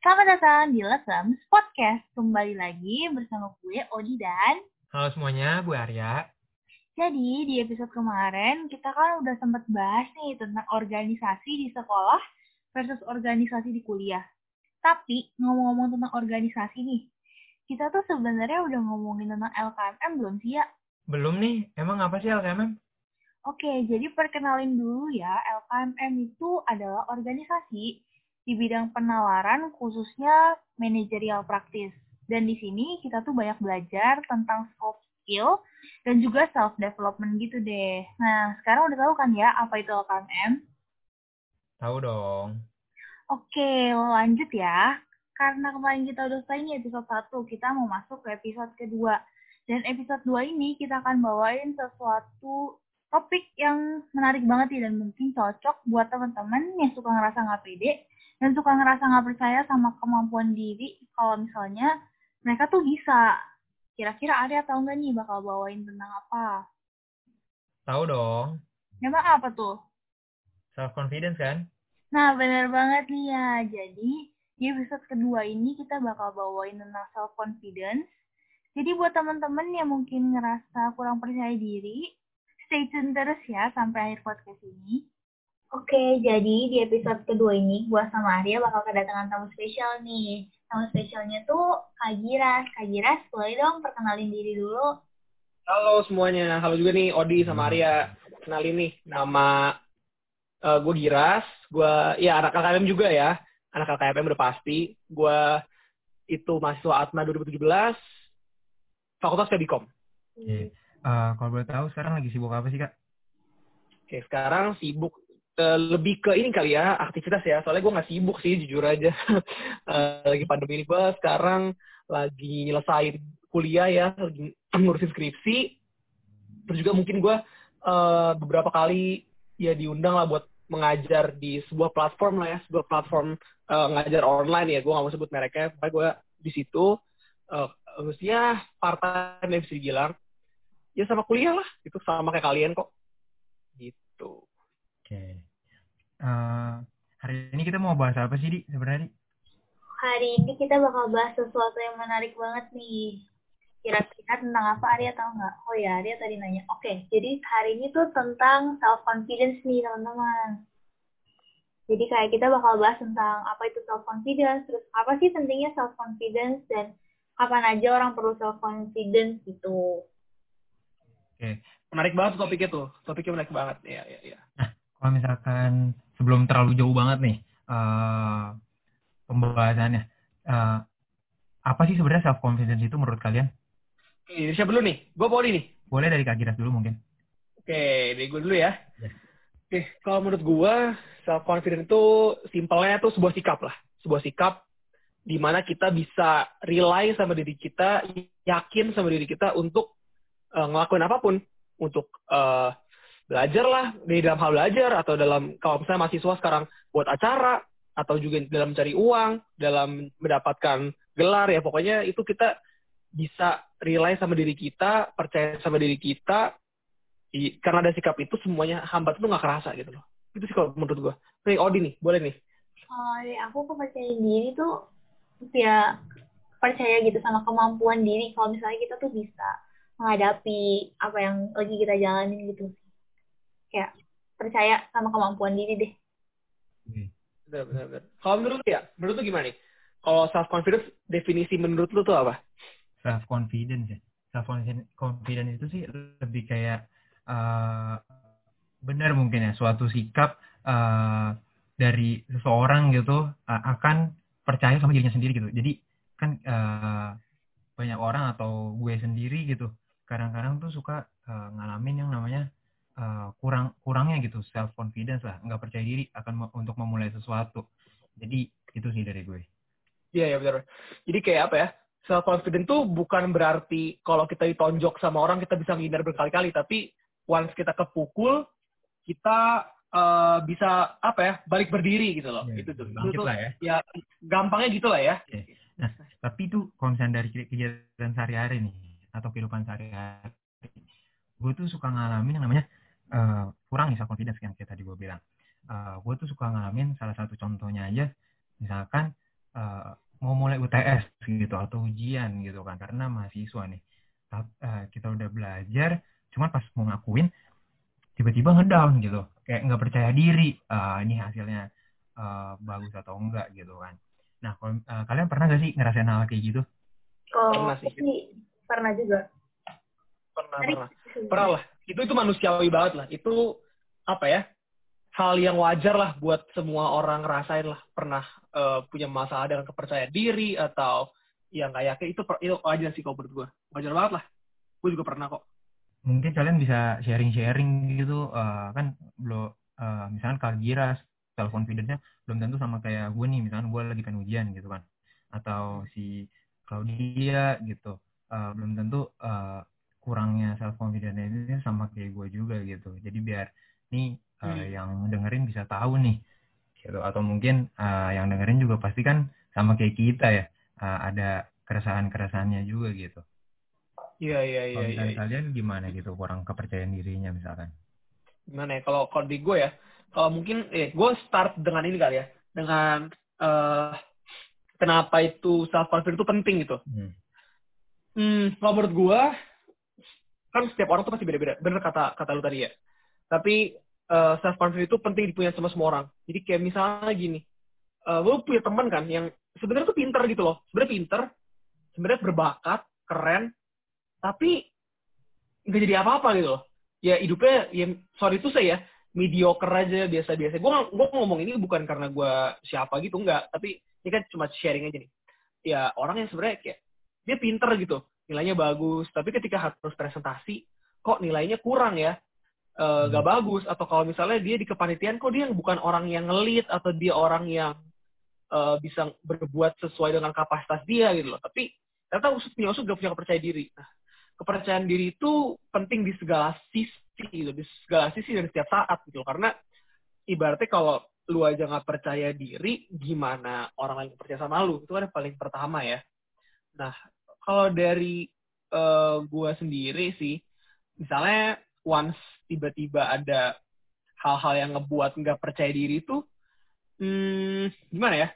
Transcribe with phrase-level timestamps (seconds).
[0.00, 2.00] Selamat datang di Lessons Podcast.
[2.16, 4.64] Kembali lagi bersama gue, Odi dan...
[4.96, 6.24] Halo semuanya, gue Arya.
[6.96, 12.16] Jadi, di episode kemarin, kita kan udah sempat bahas nih tentang organisasi di sekolah
[12.72, 14.24] versus organisasi di kuliah.
[14.80, 17.04] Tapi, ngomong-ngomong tentang organisasi nih,
[17.68, 20.64] kita tuh sebenarnya udah ngomongin tentang LKMM belum sih ya?
[21.12, 22.72] Belum nih, emang apa sih LKMM?
[23.44, 28.00] Oke, jadi perkenalin dulu ya, LKMM itu adalah organisasi
[28.44, 31.92] di bidang penawaran khususnya manajerial praktis.
[32.30, 35.60] Dan di sini kita tuh banyak belajar tentang soft skill
[36.06, 38.06] dan juga self development gitu deh.
[38.18, 40.52] Nah, sekarang udah tahu kan ya apa itu LKMM?
[41.80, 42.48] Tahu dong.
[43.30, 44.98] Oke, lanjut ya.
[45.34, 49.16] Karena kemarin kita udah selesai nih episode 1, kita mau masuk ke episode kedua.
[49.64, 52.76] Dan episode 2 ini kita akan bawain sesuatu
[53.10, 58.06] topik yang menarik banget nih dan mungkin cocok buat teman-teman yang suka ngerasa nggak pede
[58.40, 62.00] dan suka ngerasa nggak percaya sama kemampuan diri kalau misalnya
[62.40, 63.36] mereka tuh bisa.
[64.00, 66.64] Kira-kira ada atau enggak nih bakal bawain tentang apa?
[67.84, 68.48] Tahu dong.
[69.04, 69.76] Emang apa tuh?
[70.72, 71.68] Self confidence kan?
[72.08, 73.48] Nah, bener banget nih ya.
[73.68, 74.12] Jadi,
[74.56, 78.08] di episode kedua ini kita bakal bawain tentang self confidence.
[78.72, 82.08] Jadi buat teman-teman yang mungkin ngerasa kurang percaya diri,
[82.64, 85.04] stay tune terus ya sampai akhir podcast ini.
[85.70, 90.50] Oke, jadi di episode kedua ini gua sama Arya bakal kedatangan tamu spesial nih.
[90.66, 92.66] Tamu spesialnya tuh Kak Giras.
[92.74, 94.98] Kak Giras, boleh dong perkenalin diri dulu.
[95.70, 98.18] Halo semuanya, halo juga nih Odi sama Arya.
[98.42, 99.78] Kenalin nih, nama
[100.66, 101.46] uh, gue Giras.
[101.70, 103.38] Gue, ya anak KKM juga ya.
[103.70, 104.98] Anak KKM udah pasti.
[105.06, 105.38] Gue
[106.26, 107.62] itu mahasiswa Atma 2017,
[109.22, 109.86] Fakultas Fedikom.
[110.34, 110.74] Oke.
[111.06, 112.90] Uh, kalau boleh tahu sekarang lagi sibuk apa sih kak?
[114.02, 115.14] Oke, sekarang sibuk
[115.58, 117.64] uh, lebih ke ini kali ya, aktivitas ya.
[117.64, 119.10] Soalnya gue nggak sibuk sih, jujur aja.
[119.88, 121.74] uh, lagi pandemi ini gue sekarang
[122.10, 123.18] lagi nyelesain
[123.50, 125.56] kuliah ya, lagi ngurusin skripsi.
[126.70, 127.36] Terus juga mungkin gue
[127.86, 129.26] uh, beberapa kali
[129.58, 133.34] ya diundang lah buat mengajar di sebuah platform lah ya, sebuah platform
[133.72, 134.80] uh, ngajar online ya.
[134.84, 136.08] Gue nggak mau sebut mereknya, tapi gue
[136.40, 136.96] di situ
[137.52, 137.68] uh,
[138.22, 140.12] ya part time ya bisa dibilang
[140.96, 142.88] ya sama kuliah lah itu sama kayak kalian kok
[143.76, 144.44] gitu
[145.10, 145.42] oke okay.
[146.22, 146.86] uh,
[147.18, 149.10] hari ini kita mau bahas apa sih di sebenarnya
[149.98, 153.18] hari ini kita bakal bahas sesuatu yang menarik banget nih
[153.82, 157.82] kira-kira tentang apa Arya tahu nggak oh ya Arya tadi nanya oke okay, jadi hari
[157.82, 160.62] ini tuh tentang self confidence nih teman-teman
[161.90, 165.90] jadi kayak kita bakal bahas tentang apa itu self confidence terus apa sih pentingnya self
[165.98, 166.94] confidence dan
[167.34, 170.06] kapan aja orang perlu self confidence gitu
[171.40, 171.56] Oke,
[171.88, 172.92] menarik banget topiknya tuh.
[173.08, 173.76] Topiknya menarik banget.
[173.88, 174.38] Iya, iya, iya.
[174.60, 174.68] Nah,
[175.00, 177.36] kalau misalkan sebelum terlalu jauh banget nih
[177.72, 178.52] uh,
[179.24, 180.04] pembahasannya,
[180.44, 180.84] uh,
[181.64, 183.48] apa sih sebenarnya self confidence itu menurut kalian?
[184.28, 185.08] Oke, siapa dulu nih?
[185.16, 185.64] Gue boleh nih.
[185.88, 187.00] Boleh dari Kak Giras dulu mungkin.
[187.56, 188.76] Oke, dari gue dulu ya.
[189.00, 189.10] ya.
[189.66, 190.74] Oke, kalau menurut gue
[191.24, 192.02] self confidence itu
[192.52, 193.74] simpelnya tuh sebuah sikap lah,
[194.04, 194.68] sebuah sikap
[195.24, 198.04] di mana kita bisa rely sama diri kita,
[198.44, 199.96] yakin sama diri kita untuk
[200.52, 201.40] uh, ngelakuin apa pun
[201.80, 202.72] untuk uh,
[203.30, 207.62] belajar lah di dalam hal belajar atau dalam kalau misalnya mahasiswa sekarang buat acara
[207.94, 212.58] atau juga dalam mencari uang dalam mendapatkan gelar ya pokoknya itu kita
[213.14, 216.58] bisa rely sama diri kita percaya sama diri kita
[217.30, 220.04] i, karena ada sikap itu semuanya hambat itu nggak kerasa gitu loh.
[220.34, 221.14] Itu sih kalau menurut gue
[221.46, 222.34] nih Odi nih boleh nih.
[222.90, 224.90] Oh aku kepercayaan diri tuh
[225.54, 226.02] ya
[226.58, 228.34] percaya gitu sama kemampuan diri.
[228.34, 229.48] Kalau misalnya kita tuh bisa
[230.02, 232.74] menghadapi apa yang lagi kita jalanin gitu
[233.70, 233.94] kayak
[234.36, 235.92] percaya sama kemampuan diri deh.
[237.50, 238.02] Benar benar, benar.
[238.22, 239.56] kalau menurut ya menurut lu gimana nih?
[240.00, 242.38] Kalau self confidence definisi menurut lu tuh apa?
[243.02, 243.98] Self confidence ya?
[244.30, 244.46] Self
[244.94, 245.82] confidence itu sih
[246.22, 246.86] lebih kayak
[247.26, 247.98] uh,
[248.80, 251.34] benar mungkin ya suatu sikap uh,
[251.74, 254.14] dari seseorang gitu uh, akan
[254.46, 255.50] percaya sama dirinya sendiri gitu.
[255.50, 255.72] Jadi
[256.14, 257.10] kan uh,
[257.74, 259.72] banyak orang atau gue sendiri gitu
[260.06, 262.50] kadang-kadang tuh suka uh, ngalamin yang namanya
[263.00, 265.40] uh, kurang kurangnya gitu self confidence lah.
[265.40, 267.64] Nggak percaya diri akan untuk memulai sesuatu.
[268.20, 269.40] Jadi itu sih dari gue.
[270.10, 270.66] Iya ya benar
[271.06, 271.68] jadi kayak apa ya
[272.10, 276.50] self confidence tuh bukan berarti kalau kita ditonjok sama orang kita bisa menghindar berkali-kali.
[276.50, 276.90] Tapi
[277.30, 278.44] once kita kepukul
[279.06, 279.64] kita
[279.94, 282.44] uh, bisa apa ya balik berdiri gitu loh.
[282.50, 282.86] Ya, itu tuh.
[282.90, 283.50] itu tuh lah ya.
[283.62, 283.76] ya
[284.26, 285.16] gampangnya gitu lah ya.
[285.80, 288.74] Nah tapi itu kalau dari kegiatan sehari-hari nih
[289.14, 290.34] atau kehidupan sehari-hari.
[291.40, 292.68] Gue tuh suka ngalamin yang namanya
[293.10, 295.20] uh, kurang self confidence yang kayak tadi gue bilang.
[295.68, 298.08] Uh, gue tuh suka ngalamin salah satu contohnya aja
[298.58, 299.12] misalkan
[299.54, 303.80] uh, mau mulai UTS gitu atau ujian gitu kan karena mahasiswa nih.
[304.30, 305.98] Uh, kita udah belajar
[306.30, 307.26] cuman pas mau ngakuin
[308.14, 309.26] tiba-tiba ngedown gitu.
[309.42, 311.70] Kayak nggak percaya diri uh, ini hasilnya
[312.14, 313.98] uh, bagus atau enggak gitu kan.
[314.40, 316.62] Nah uh, kalian pernah gak sih ngerasain hal kayak gitu?
[317.34, 317.90] Oh pernah sih.
[318.64, 319.18] pernah juga.
[320.30, 320.88] Pernah pernah.
[321.26, 323.06] pernah lah itu itu manusiawi banget lah.
[323.10, 323.58] Itu
[324.06, 324.40] apa ya
[325.18, 328.22] hal yang wajar lah buat semua orang ngerasain lah pernah
[328.54, 331.10] uh, punya masalah dengan kepercayaan diri atau
[331.50, 334.24] yang kayak itu itu wajar sih kok menurut gue wajar banget lah.
[334.78, 335.42] Gue juga pernah kok.
[336.06, 340.96] Mungkin kalian bisa sharing-sharing gitu uh, kan belum uh, misalkan Kak Gira
[341.34, 343.40] self confidence-nya belum tentu sama kayak gue nih.
[343.42, 344.86] Misalkan gue lagi pengen ujian gitu kan.
[345.34, 346.30] Atau si
[346.64, 347.98] Claudia gitu.
[348.30, 349.60] Uh, belum tentu uh,
[350.00, 353.46] kurangnya self confidence ini sama kayak gue juga gitu jadi biar
[353.92, 354.66] nih uh, hmm.
[354.72, 356.18] yang dengerin bisa tahu nih
[356.80, 360.44] gitu atau mungkin uh, yang dengerin juga pasti kan sama kayak kita ya
[360.80, 363.20] uh, ada keresahan-keresahannya juga gitu.
[364.20, 364.76] Iya iya iya.
[364.80, 367.72] Kalau ya, kalian gimana gitu kurang kepercayaan dirinya misalkan?
[368.44, 369.70] Gimana ya kalau kalau di gue ya
[370.10, 373.08] kalau mungkin eh gue start dengan ini kali ya dengan
[373.40, 373.94] uh,
[374.76, 376.76] kenapa itu self confidence itu penting gitu.
[376.84, 377.12] Hmm.
[378.10, 379.20] Hmm, kalau menurut gue
[380.50, 381.56] kan setiap orang tuh pasti beda-beda.
[381.62, 382.70] Bener kata kata lu tadi ya.
[383.30, 383.74] Tapi
[384.10, 386.06] uh, eh, self confidence itu penting dipunya sama semua orang.
[386.26, 387.38] Jadi kayak misalnya gini,
[388.10, 391.20] uh, lu punya teman kan yang sebenarnya tuh pinter gitu loh, sebenarnya pinter,
[391.94, 393.54] sebenarnya berbakat, keren,
[394.18, 394.66] tapi
[395.66, 396.62] nggak jadi apa-apa gitu loh.
[397.00, 397.86] Ya hidupnya, ya
[398.20, 398.78] sorry itu saya ya,
[399.16, 400.60] mediocre aja biasa-biasa.
[400.60, 402.32] Gue gue ngomong ini bukan karena gue
[402.66, 405.10] siapa gitu enggak, tapi ini kan cuma sharing aja nih.
[405.60, 406.78] Ya orang yang sebenarnya kayak
[407.24, 407.98] dia pinter gitu,
[408.30, 410.62] nilainya bagus, tapi ketika harus presentasi
[411.02, 412.14] kok nilainya kurang ya?
[412.78, 413.66] Uh, gak bagus.
[413.66, 417.50] Atau kalau misalnya dia di kepanitiaan kok dia bukan orang yang ngelit atau dia orang
[417.50, 417.74] yang
[418.54, 421.42] uh, bisa berbuat sesuai dengan kapasitas dia gitu loh.
[421.42, 421.74] Tapi
[422.06, 423.64] ternyata usut punya usut gak punya kepercayaan diri.
[423.74, 423.88] Nah
[424.40, 427.50] kepercayaan diri itu penting di segala sisi gitu.
[427.50, 429.26] Di segala sisi dan setiap saat gitu loh.
[429.26, 429.52] karena
[430.24, 434.80] ibaratnya kalau lu aja nggak percaya diri gimana orang lain percaya sama lu?
[434.86, 436.00] Itu kan yang paling pertama ya.
[436.78, 436.94] Nah
[437.42, 438.28] kalau dari
[438.72, 440.38] uh, gua sendiri sih
[441.00, 443.56] misalnya once tiba-tiba ada
[444.20, 446.20] hal-hal yang ngebuat nggak percaya diri itu,
[447.00, 448.28] hmm, gimana ya?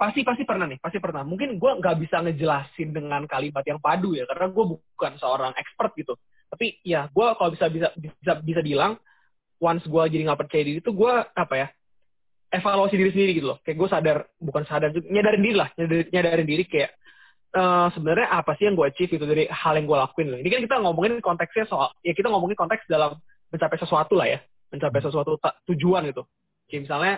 [0.00, 1.20] Pasti pasti pernah nih, pasti pernah.
[1.20, 5.92] Mungkin gue nggak bisa ngejelasin dengan kalimat yang padu ya, karena gue bukan seorang expert
[5.92, 6.16] gitu.
[6.48, 8.96] Tapi ya gue kalau bisa bisa bisa bisa bilang,
[9.60, 11.68] once gue jadi nggak percaya diri itu gue apa ya?
[12.50, 13.58] Evaluasi diri sendiri gitu loh.
[13.62, 16.90] Kayak gue sadar, bukan sadar, nyadarin diri lah, nyadarin, nyadarin diri kayak
[17.54, 20.40] uh, sebenarnya apa sih yang gue achieve itu dari hal yang gue lakuin.
[20.40, 23.18] Ini kan kita ngomongin konteksnya soal ya kita ngomongin konteks dalam
[23.50, 24.38] mencapai sesuatu lah ya,
[24.70, 25.38] mencapai sesuatu
[25.70, 26.22] tujuan gitu.
[26.70, 27.14] Kayak misalnya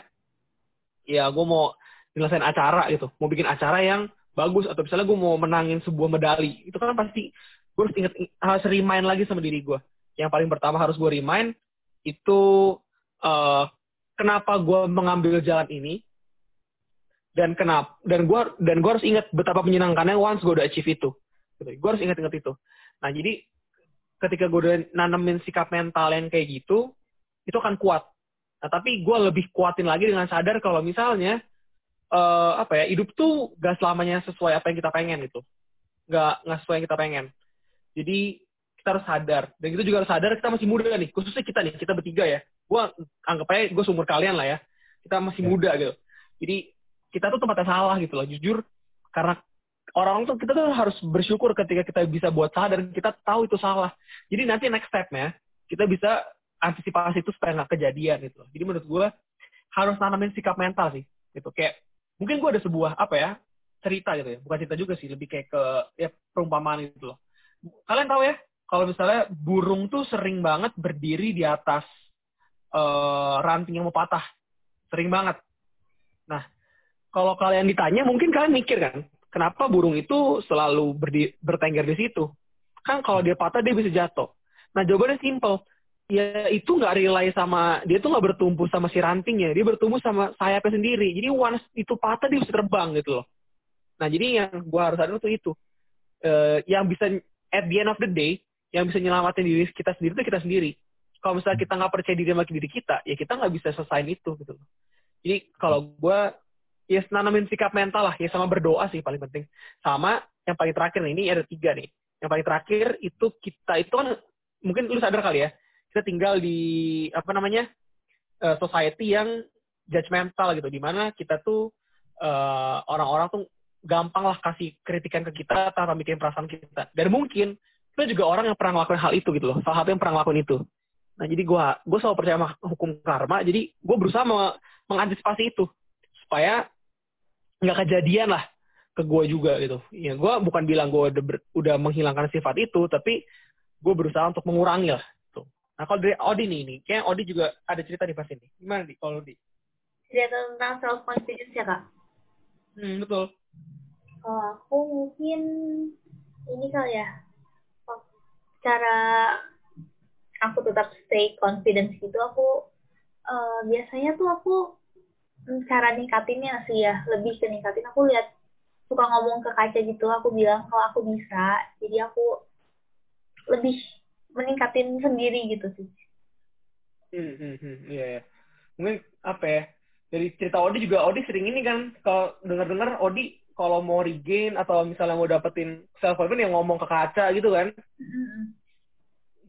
[1.05, 1.77] ya gue mau
[2.13, 6.65] nyelesain acara gitu, mau bikin acara yang bagus atau misalnya gue mau menangin sebuah medali,
[6.65, 7.33] itu kan pasti
[7.73, 9.81] gue harus inget harus remind lagi sama diri gue.
[10.17, 11.57] Yang paling pertama harus gue remind
[12.05, 12.41] itu
[13.25, 13.65] uh,
[14.17, 16.05] kenapa gue mengambil jalan ini,
[17.33, 21.11] dan kenapa dan gue dan gue harus ingat betapa menyenangkannya once gue udah achieve itu.
[21.61, 21.79] Gitu.
[21.79, 22.53] gue harus ingat-ingat itu.
[23.01, 23.33] Nah jadi
[24.21, 26.93] ketika gue udah nanemin sikap mental yang kayak gitu
[27.49, 28.05] itu akan kuat.
[28.61, 31.41] Nah tapi gue lebih kuatin lagi dengan sadar kalau misalnya
[32.13, 35.41] uh, apa ya hidup tuh gak selamanya sesuai apa yang kita pengen gitu.
[36.13, 37.25] Gak nggak sesuai yang kita pengen.
[37.97, 38.19] Jadi
[38.83, 39.45] kita harus sadar.
[39.57, 41.09] Dan kita juga harus sadar kita masih muda nih.
[41.15, 42.41] Khususnya kita nih kita bertiga ya.
[42.69, 42.83] Gue
[43.25, 44.59] anggap aja gue seumur kalian lah ya.
[45.07, 45.49] Kita masih ya.
[45.49, 45.95] muda gitu.
[46.43, 46.57] Jadi
[47.13, 48.65] kita tuh tempatnya salah gitu loh jujur.
[49.13, 49.37] Karena
[49.93, 53.61] orang tuh kita tuh harus bersyukur ketika kita bisa buat salah dan kita tahu itu
[53.61, 53.93] salah.
[54.33, 55.37] Jadi nanti next stepnya
[55.69, 56.25] kita bisa
[56.63, 58.49] antisipasi itu supaya nggak kejadian gitu loh.
[58.55, 59.07] jadi menurut gue
[59.75, 61.05] harus nanamin sikap mental sih
[61.37, 61.53] gitu.
[61.53, 61.81] Kayak
[62.17, 63.31] mungkin gue ada sebuah apa ya
[63.85, 64.39] cerita gitu ya.
[64.41, 65.63] Bukan cerita juga sih lebih kayak ke
[66.01, 67.19] ya perumpamaan gitu loh.
[67.85, 71.85] Kalian tahu ya kalau misalnya burung tuh sering banget berdiri di atas
[72.73, 74.25] uh, ranting yang mau patah.
[74.89, 75.37] Sering banget.
[76.31, 76.47] Nah
[77.13, 82.33] kalau kalian ditanya mungkin kalian mikir kan, kenapa burung itu selalu berdi, bertengger di situ?
[82.83, 84.33] Kan kalau dia patah dia bisa jatuh.
[84.73, 85.63] Nah jawabannya simple.
[86.11, 90.35] Ya itu nggak relay sama, dia tuh nggak bertumpu sama si rantingnya, dia bertumpu sama
[90.37, 91.15] sayapnya sendiri.
[91.15, 93.27] Jadi once itu patah dia bisa terbang gitu loh.
[94.01, 95.53] Nah jadi yang gue harus sadar tuh itu.
[96.23, 97.07] Uh, yang bisa
[97.51, 98.41] at the end of the day,
[98.73, 100.71] yang bisa nyelamatin diri kita sendiri itu kita sendiri.
[101.23, 104.31] Kalau misalnya kita nggak percaya diri sama diri kita, ya kita nggak bisa selesai itu
[104.43, 104.53] gitu.
[105.23, 106.19] Jadi kalau gue
[106.91, 109.45] ya nanamin sikap mental lah ya sama berdoa sih paling penting
[109.81, 111.89] sama yang paling terakhir nih, ini ada tiga nih
[112.23, 114.19] yang paling terakhir itu kita itu kan
[114.63, 115.51] mungkin lu sadar kali ya
[115.95, 117.69] kita tinggal di apa namanya
[118.43, 119.43] uh, society yang
[119.91, 121.69] judgmental gitu di mana kita tuh
[122.23, 123.43] eh, orang-orang tuh
[123.83, 126.89] gampang lah kasih kritikan ke kita tanpa bikin perasaan kita.
[126.95, 127.59] Dan mungkin
[127.93, 129.59] kita juga orang yang pernah ngelakuin hal itu gitu loh.
[129.67, 130.57] Salah satu yang pernah ngelakuin itu.
[131.19, 133.37] Nah jadi gue gue selalu percaya sama hukum karma.
[133.43, 135.67] Jadi gue berusaha me- mengantisipasi itu
[136.33, 136.65] supaya
[137.61, 138.49] nggak kejadian lah
[138.97, 139.85] ke gue juga gitu.
[139.93, 143.21] Ya gue bukan bilang gue udah, udah menghilangkan sifat itu, tapi
[143.85, 145.05] gue berusaha untuk mengurangi lah.
[145.37, 145.45] Tuh.
[145.77, 148.49] Nah kalau dari Odi nih, nih kayak Odi juga ada cerita di pas ini.
[148.57, 149.37] Gimana di kalau di?
[150.09, 151.85] Cerita tentang self confidence ya kak.
[152.81, 153.29] Hmm, betul.
[154.25, 155.41] Kalau aku mungkin
[156.49, 157.09] ini kali ya
[157.93, 158.01] oh,
[158.65, 158.97] cara
[160.49, 162.73] aku tetap stay confidence gitu aku
[163.29, 164.81] eh, biasanya tuh aku
[165.67, 168.31] cara ningkatinnya sih ya lebih ke ningkatin aku lihat
[168.87, 172.47] suka ngomong ke kaca gitu aku bilang kalau aku bisa jadi aku
[173.51, 173.77] lebih
[174.33, 175.89] meningkatin sendiri gitu sih
[177.13, 178.21] Hmm, hmm, hmm, iya, iya.
[178.81, 179.63] Mungkin apa ya?
[180.09, 184.85] Dari cerita Odi juga Odi sering ini kan kalau dengar-dengar Odi kalau mau regain atau
[184.89, 187.69] misalnya mau dapetin self confidence yang ngomong ke kaca gitu kan.
[188.01, 188.09] Mm-mm.
[188.09, 188.43] Hmm,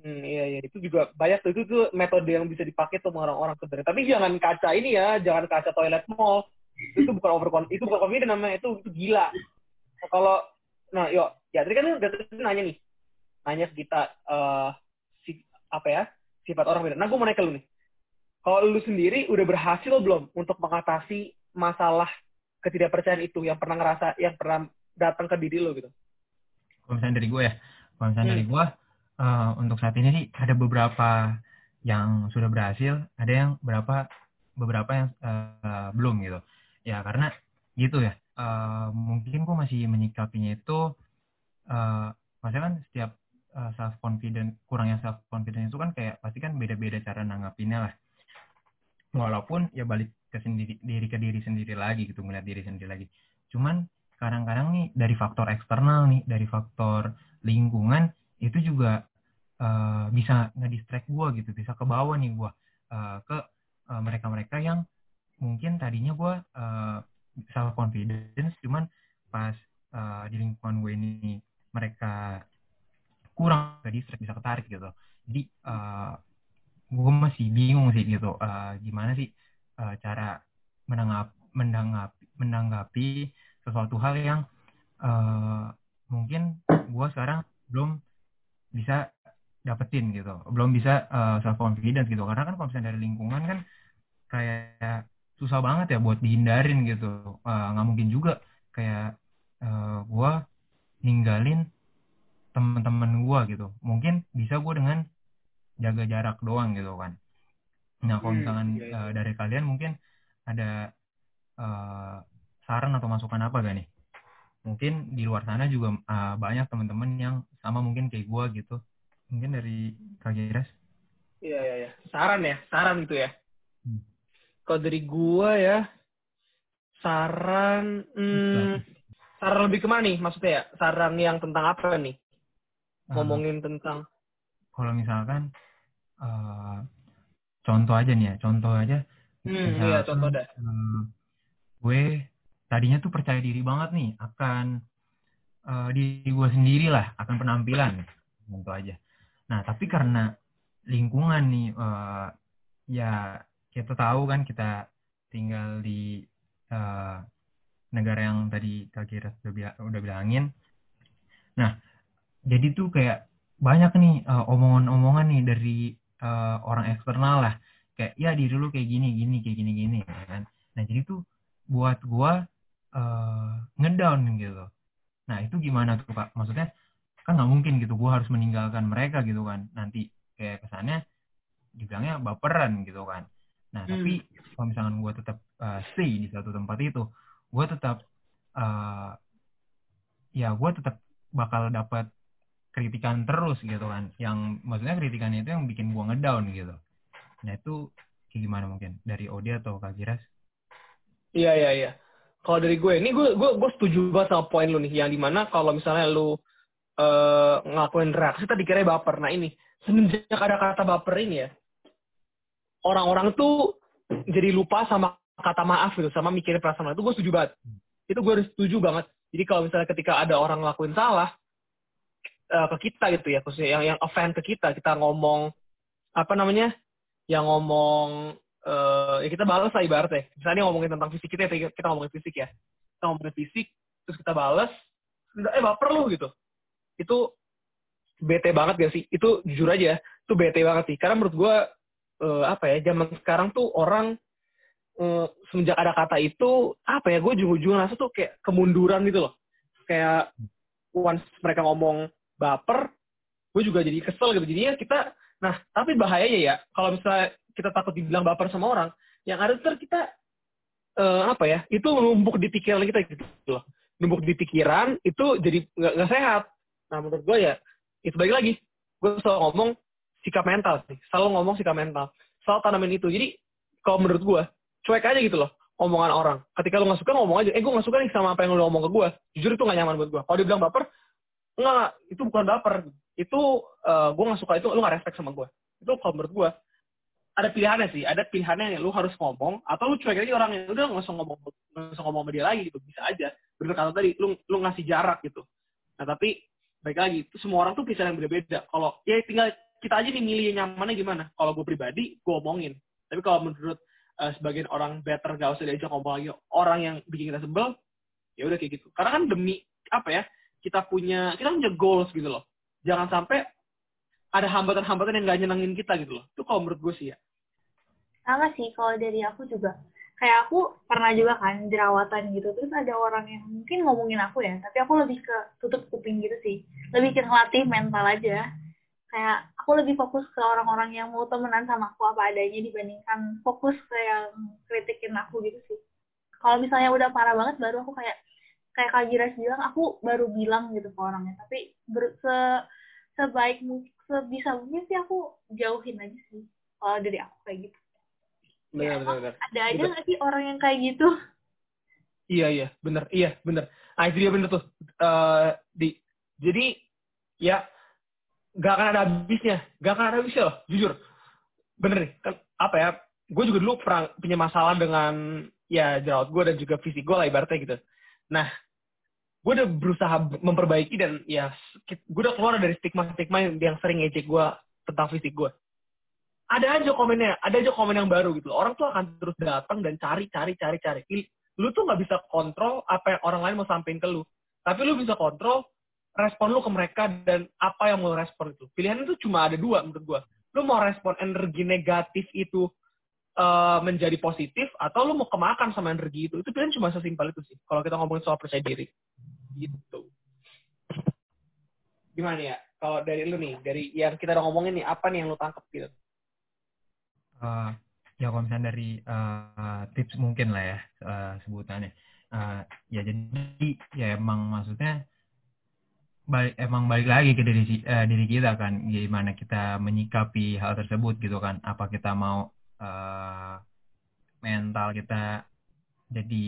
[0.03, 3.87] iya iya itu juga banyak tuh itu tuh metode yang bisa dipakai tuh orang-orang sebenarnya.
[3.87, 6.43] Tapi jangan kaca ini ya, jangan kaca toilet mall.
[6.99, 9.31] Itu bukan over itu bukan confident namanya, itu itu gila.
[9.31, 10.35] Nah, kalau
[10.91, 12.77] nah yuk, ya tadi kan tadi nanya nih.
[13.47, 14.69] Nanya kita eh
[15.23, 15.39] si,
[15.71, 16.03] apa ya?
[16.43, 16.95] Sifat orang beda.
[16.99, 17.65] Nah, gue mau nanya ke lu nih.
[18.43, 22.11] Kalau lu sendiri udah berhasil belum untuk mengatasi masalah
[22.59, 24.67] ketidakpercayaan itu yang pernah ngerasa yang pernah
[24.99, 25.87] datang ke diri lu gitu?
[26.83, 27.53] Kalau misalnya dari gue ya,
[27.95, 28.35] kalau misalnya Hmm.
[28.35, 28.63] dari gue,
[29.19, 31.37] eh, untuk saat ini sih ada beberapa
[31.83, 34.07] yang sudah berhasil, ada yang beberapa
[34.55, 36.39] beberapa yang eh, belum gitu.
[36.87, 37.31] Ya karena
[37.75, 40.95] gitu ya, eh, mungkin gue masih menyikapinya itu,
[41.69, 42.07] eh,
[42.41, 43.11] maksudnya kan setiap
[43.77, 47.93] self confident, kurangnya self confident itu kan kayak pasti kan beda-beda cara nanggapinnya lah.
[49.13, 53.05] Walaupun ya balik ke sendiri diri ke diri sendiri lagi gitu, ngeliat diri sendiri lagi.
[53.53, 53.85] Cuman
[54.17, 57.13] kadang-kadang nih dari faktor eksternal nih, dari faktor
[57.45, 58.09] lingkungan
[58.43, 59.07] itu juga
[59.63, 62.51] eh, bisa ngedistract gue gitu, bisa ke bawah nih gue
[63.23, 63.37] ke
[63.89, 64.83] eh, mereka-mereka yang
[65.39, 66.33] mungkin tadinya gue
[67.49, 68.85] self confidence, cuman
[69.33, 69.55] pas
[69.93, 71.41] eh, di lingkungan gue ini
[71.73, 72.43] mereka
[73.33, 74.89] kurang ke distract bisa ketarik gitu.
[75.25, 76.13] Jadi eh,
[76.93, 79.33] gue masih bingung sih gitu, eh, gimana sih
[79.81, 80.37] eh, cara
[80.85, 83.07] menanggap menanggapi menanggapi
[83.65, 84.41] sesuatu hal yang
[85.01, 85.67] eh,
[86.13, 87.41] mungkin gue sekarang
[87.73, 87.97] belum
[88.77, 88.93] bisa
[89.67, 90.91] dapetin gitu, belum bisa
[91.43, 92.23] self confidence gitu.
[92.29, 93.59] Karena kan kalau misalnya dari lingkungan kan
[94.31, 95.07] kayak
[95.39, 97.05] susah banget ya buat dihindarin gitu.
[97.47, 98.31] Eh, nggak mungkin juga
[98.75, 99.17] kayak
[99.65, 100.31] eh, gue
[101.05, 101.59] ninggalin
[102.55, 103.65] teman-teman gue gitu.
[103.89, 104.97] Mungkin bisa gue dengan
[105.83, 107.11] jaga jarak doang gitu kan.
[108.07, 108.95] Nah kalau Hmm, misalkan iya, iya.
[108.95, 109.91] eh, dari kalian mungkin
[110.49, 110.91] ada
[111.61, 112.15] eh,
[112.67, 113.87] saran atau masukan apa gak nih?
[114.63, 118.75] Mungkin di luar sana juga eh, banyak teman-teman yang sama mungkin kayak gue gitu.
[119.31, 120.69] Mungkin dari Kak Giras.
[121.43, 121.89] Iya iya iya.
[122.07, 123.29] Saran ya, saran gitu ya.
[123.83, 123.99] Hmm.
[124.63, 125.77] Kalau dari gua ya,
[127.03, 128.79] saran, hmm,
[129.43, 130.63] saran lebih ke mana nih maksudnya ya?
[130.79, 132.15] Saran yang tentang apa nih?
[132.15, 134.07] Eh, Ngomongin tentang,
[134.71, 135.51] kalau misalkan
[136.23, 136.77] eh,
[137.67, 139.03] contoh aja nih ya, contoh aja.
[139.43, 140.45] hmm, Misalkan, iya contoh dah.
[140.47, 140.99] eh,
[141.83, 142.01] gue
[142.73, 144.65] tadinya tuh percaya diri banget nih akan
[145.69, 148.01] eh, diri gue sendiri lah, akan penampilan,
[148.49, 148.97] contoh aja.
[149.53, 150.33] Nah tapi karena
[150.89, 152.27] lingkungan nih, eh,
[152.89, 153.37] ya
[153.69, 154.89] kita tahu kan kita
[155.29, 156.25] tinggal di
[156.73, 157.17] eh,
[157.93, 160.49] negara yang tadi Kak Giras udah, bila- bilangin.
[161.61, 161.77] Nah
[162.41, 163.29] jadi tuh kayak
[163.61, 165.77] banyak nih eh, omongan-omongan nih dari
[166.25, 167.55] eh, orang eksternal lah
[167.93, 171.21] kayak ya diri lu kayak gini gini kayak gini gini kan nah jadi tuh
[171.69, 172.43] buat gua
[172.97, 174.63] eh, ngedown gitu.
[175.29, 176.67] Nah itu gimana tuh kak maksudnya
[177.25, 179.59] kan nggak mungkin gitu gua harus meninggalkan mereka gitu kan.
[179.77, 179.99] Nanti
[180.37, 180.97] kayak kesannya
[181.77, 183.23] dibilangnya baperan gitu kan.
[183.75, 183.93] Nah Hmm.
[183.97, 184.11] tapi
[184.55, 187.01] kalau misalkan gua tetap eh, stay di satu tempat itu
[187.53, 187.97] gua tetap
[188.57, 189.11] eh,
[190.33, 190.95] ya gua tetap
[191.33, 192.05] bakal dapat
[192.75, 194.11] kritikan terus gitu kan.
[194.21, 196.75] Yang maksudnya kritikannya itu yang bikin gua ngedown gitu.
[197.45, 197.73] Nah itu
[198.29, 198.91] kayak gimana mungkin?
[199.05, 200.21] Dari Odi atau Kak Giras?
[201.37, 201.89] Iya iya iya.
[202.43, 205.15] Kalau dari gue, ini gue gue gue setuju banget sama poin lu nih, yang di
[205.15, 206.35] mana kalau misalnya lu
[206.99, 209.23] eh ngelakuin reaksi tadi kira baper.
[209.23, 209.55] Nah ini
[209.87, 211.49] semenjak ada kata baper ini ya,
[212.83, 213.79] orang-orang tuh
[214.27, 216.91] jadi lupa sama kata maaf gitu, sama mikirin perasaan.
[216.91, 217.51] Itu gue setuju banget.
[218.11, 219.05] Itu gue setuju banget.
[219.33, 221.31] Jadi kalau misalnya ketika ada orang ngelakuin salah
[222.51, 225.49] eh, ke kita gitu ya, khususnya yang yang offend ke kita, kita ngomong
[226.13, 226.75] apa namanya,
[227.25, 230.23] yang ngomong eh ya kita balas lah ibaratnya.
[230.39, 232.47] Misalnya ngomongin tentang fisik kita, kita kita ngomongin fisik ya.
[232.99, 233.67] Kita ngomongin fisik,
[234.07, 234.71] terus kita balas,
[235.35, 236.31] eh baper lu gitu.
[236.95, 237.35] Itu
[238.23, 239.03] bete banget gak sih?
[239.11, 240.97] Itu jujur aja, itu bete banget sih.
[240.99, 241.55] Karena menurut gue,
[242.23, 244.15] eh, apa ya, zaman sekarang tuh orang
[244.93, 249.33] eh, semenjak ada kata itu, apa ya, gue ujung-ujung rasa tuh kayak kemunduran gitu loh.
[249.89, 250.31] Kayak
[250.93, 252.93] once mereka ngomong baper,
[253.57, 254.45] gue juga jadi kesel gitu.
[254.45, 254.99] Jadinya kita,
[255.43, 258.89] nah tapi bahayanya ya, kalau misalnya kita takut dibilang baper sama orang,
[259.27, 260.07] yang ada tuh kita
[260.95, 263.63] eh, apa ya, itu numpuk di pikiran kita gitu loh.
[263.99, 266.47] Numpuk di pikiran itu jadi nggak sehat.
[266.89, 267.53] Nah menurut gue ya,
[268.07, 268.53] itu balik lagi.
[269.03, 269.69] Gue selalu ngomong
[270.23, 270.97] sikap mental sih.
[271.11, 272.09] Selalu ngomong sikap mental.
[272.47, 273.07] Selalu tanamin itu.
[273.11, 273.35] Jadi
[273.83, 274.41] kalau menurut gue,
[274.87, 275.51] cuek aja gitu loh
[275.83, 276.37] omongan orang.
[276.55, 278.63] Ketika lu gak suka ngomong aja, eh gue gak suka nih sama apa yang lu
[278.63, 279.07] ngomong ke gue.
[279.39, 280.21] Jujur itu gak nyaman buat gue.
[280.23, 280.83] Kalau dia bilang baper,
[281.57, 282.73] enggak, itu bukan baper.
[283.13, 285.47] Itu uh, gue gak suka itu, lu gak respect sama gue.
[285.81, 286.49] Itu kalau menurut gue,
[287.33, 288.03] ada pilihannya sih.
[288.05, 291.15] Ada pilihannya yang lu harus ngomong, atau lu cuek aja orang yang udah gak usah
[291.15, 292.79] ngomong, gak usah ngomong sama dia lagi gitu.
[292.81, 293.27] Bisa aja.
[293.57, 295.41] Bener kata tadi, lu, lu ngasih jarak gitu.
[296.01, 296.41] Nah tapi,
[296.81, 298.65] baik lagi, itu semua orang tuh bisa yang beda-beda.
[298.69, 301.23] Kalau, ya tinggal kita aja nih milih nyamannya gimana.
[301.35, 302.73] Kalau gue pribadi, gue omongin.
[303.11, 303.77] Tapi kalau menurut
[304.19, 307.73] uh, sebagian orang better gak usah diajak ngomong lagi orang yang bikin kita sebel
[308.37, 309.61] ya udah kayak gitu karena kan demi
[309.93, 310.23] apa ya
[310.61, 312.43] kita punya kita punya goals gitu loh
[312.83, 313.47] jangan sampai
[314.33, 316.25] ada hambatan-hambatan yang gak nyenengin kita gitu loh.
[316.33, 317.17] Itu kalau menurut gue sih ya.
[318.25, 319.77] Sama sih kalau dari aku juga.
[320.17, 322.49] Kayak aku pernah juga kan jerawatan gitu.
[322.55, 326.35] Terus ada orang yang mungkin ngomongin aku ya tapi aku lebih ke tutup kuping gitu
[326.41, 326.65] sih.
[326.95, 328.49] Lebih ke ngelatih mental aja.
[329.13, 333.77] Kayak aku lebih fokus ke orang-orang yang mau temenan sama aku apa adanya dibandingkan fokus
[333.85, 334.33] ke yang
[334.65, 335.79] kritikin aku gitu sih.
[336.41, 338.17] Kalau misalnya udah parah banget baru aku kayak
[338.73, 341.37] kayak Kak Giras bilang aku baru bilang gitu ke orangnya.
[341.45, 342.35] Tapi ber, se
[343.13, 346.43] sebaik mungkin sebisa mungkin sih aku jauhin aja sih
[346.81, 347.79] kalau dari aku kayak gitu.
[348.73, 349.33] Benar, ya, benar, benar.
[349.37, 351.07] ada aja nggak sih orang yang kayak gitu?
[352.27, 352.67] Iya iya.
[352.81, 353.69] Benar iya benar.
[353.93, 354.63] Ah itu dia benar tuh.
[354.97, 355.93] Uh, di
[356.41, 356.75] jadi
[357.37, 357.63] ya
[358.57, 359.57] gak akan ada habisnya.
[359.77, 360.91] Gak akan ada habisnya loh jujur.
[361.77, 362.89] Bener nih kan apa ya
[363.33, 367.25] gue juga dulu pernah punya masalah dengan ya jerawat gue dan juga fisik gue lah
[367.25, 367.75] ibaratnya gitu
[368.31, 368.47] nah
[369.43, 371.51] gue udah berusaha memperbaiki dan ya
[371.89, 374.45] gue udah keluar dari stigma-stigma yang, yang sering ngejek gue
[374.87, 375.51] tentang fisik gue
[376.47, 379.99] ada aja komennya ada aja komen yang baru gitu orang tuh akan terus datang dan
[379.99, 381.01] cari cari cari cari
[381.59, 384.23] lu tuh nggak bisa kontrol apa yang orang lain mau sampein ke lu
[384.63, 385.67] tapi lu bisa kontrol
[386.13, 388.69] respon lu ke mereka dan apa yang mau respon itu.
[388.77, 390.19] Pilihan itu cuma ada dua menurut gua.
[390.53, 392.69] Lu mau respon energi negatif itu
[393.37, 396.41] uh, menjadi positif atau lu mau kemakan sama energi itu.
[396.41, 397.57] Itu pilihan cuma sesimpel itu sih.
[397.65, 398.85] Kalau kita ngomongin soal percaya diri.
[399.57, 399.99] Gitu.
[402.13, 402.57] Gimana ya?
[402.77, 405.63] Kalau dari lu nih, dari yang kita udah ngomongin nih, apa nih yang lu tangkap
[405.71, 405.89] gitu?
[407.39, 407.71] Uh,
[408.19, 411.91] ya kalau misalnya dari uh, tips mungkin lah ya uh, sebutannya.
[412.33, 415.05] Uh, ya jadi ya emang maksudnya
[416.23, 421.19] balik emang balik lagi ke diri uh, diri kita kan gimana kita menyikapi hal tersebut
[421.19, 422.52] gitu kan apa kita mau
[422.83, 423.55] uh,
[424.43, 425.47] mental kita
[426.11, 426.47] jadi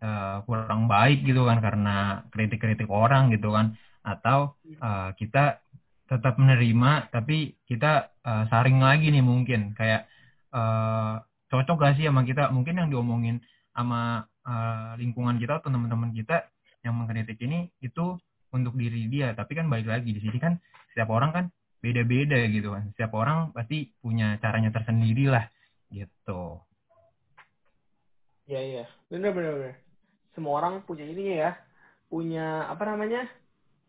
[0.00, 3.76] uh, kurang baik gitu kan karena kritik-kritik orang gitu kan.
[4.04, 5.60] Atau uh, kita
[6.04, 9.76] tetap menerima tapi kita uh, saring lagi nih mungkin.
[9.76, 10.08] Kayak
[10.50, 11.20] uh,
[11.52, 12.50] cocok gak sih sama kita?
[12.50, 13.44] Mungkin yang diomongin
[13.76, 16.48] sama uh, lingkungan kita atau teman-teman kita
[16.84, 18.16] yang mengkritik ini itu
[18.50, 19.36] untuk diri dia.
[19.36, 20.56] Tapi kan balik lagi di sini kan
[20.92, 21.44] setiap orang kan
[21.80, 22.90] beda-beda gitu kan.
[22.96, 25.44] Setiap orang pasti punya caranya tersendiri lah
[25.94, 26.58] gitu.
[28.50, 28.84] Iya iya.
[29.06, 29.74] Bener bener bener.
[30.34, 31.52] Semua orang punya ininya ya.
[32.10, 33.22] Punya apa namanya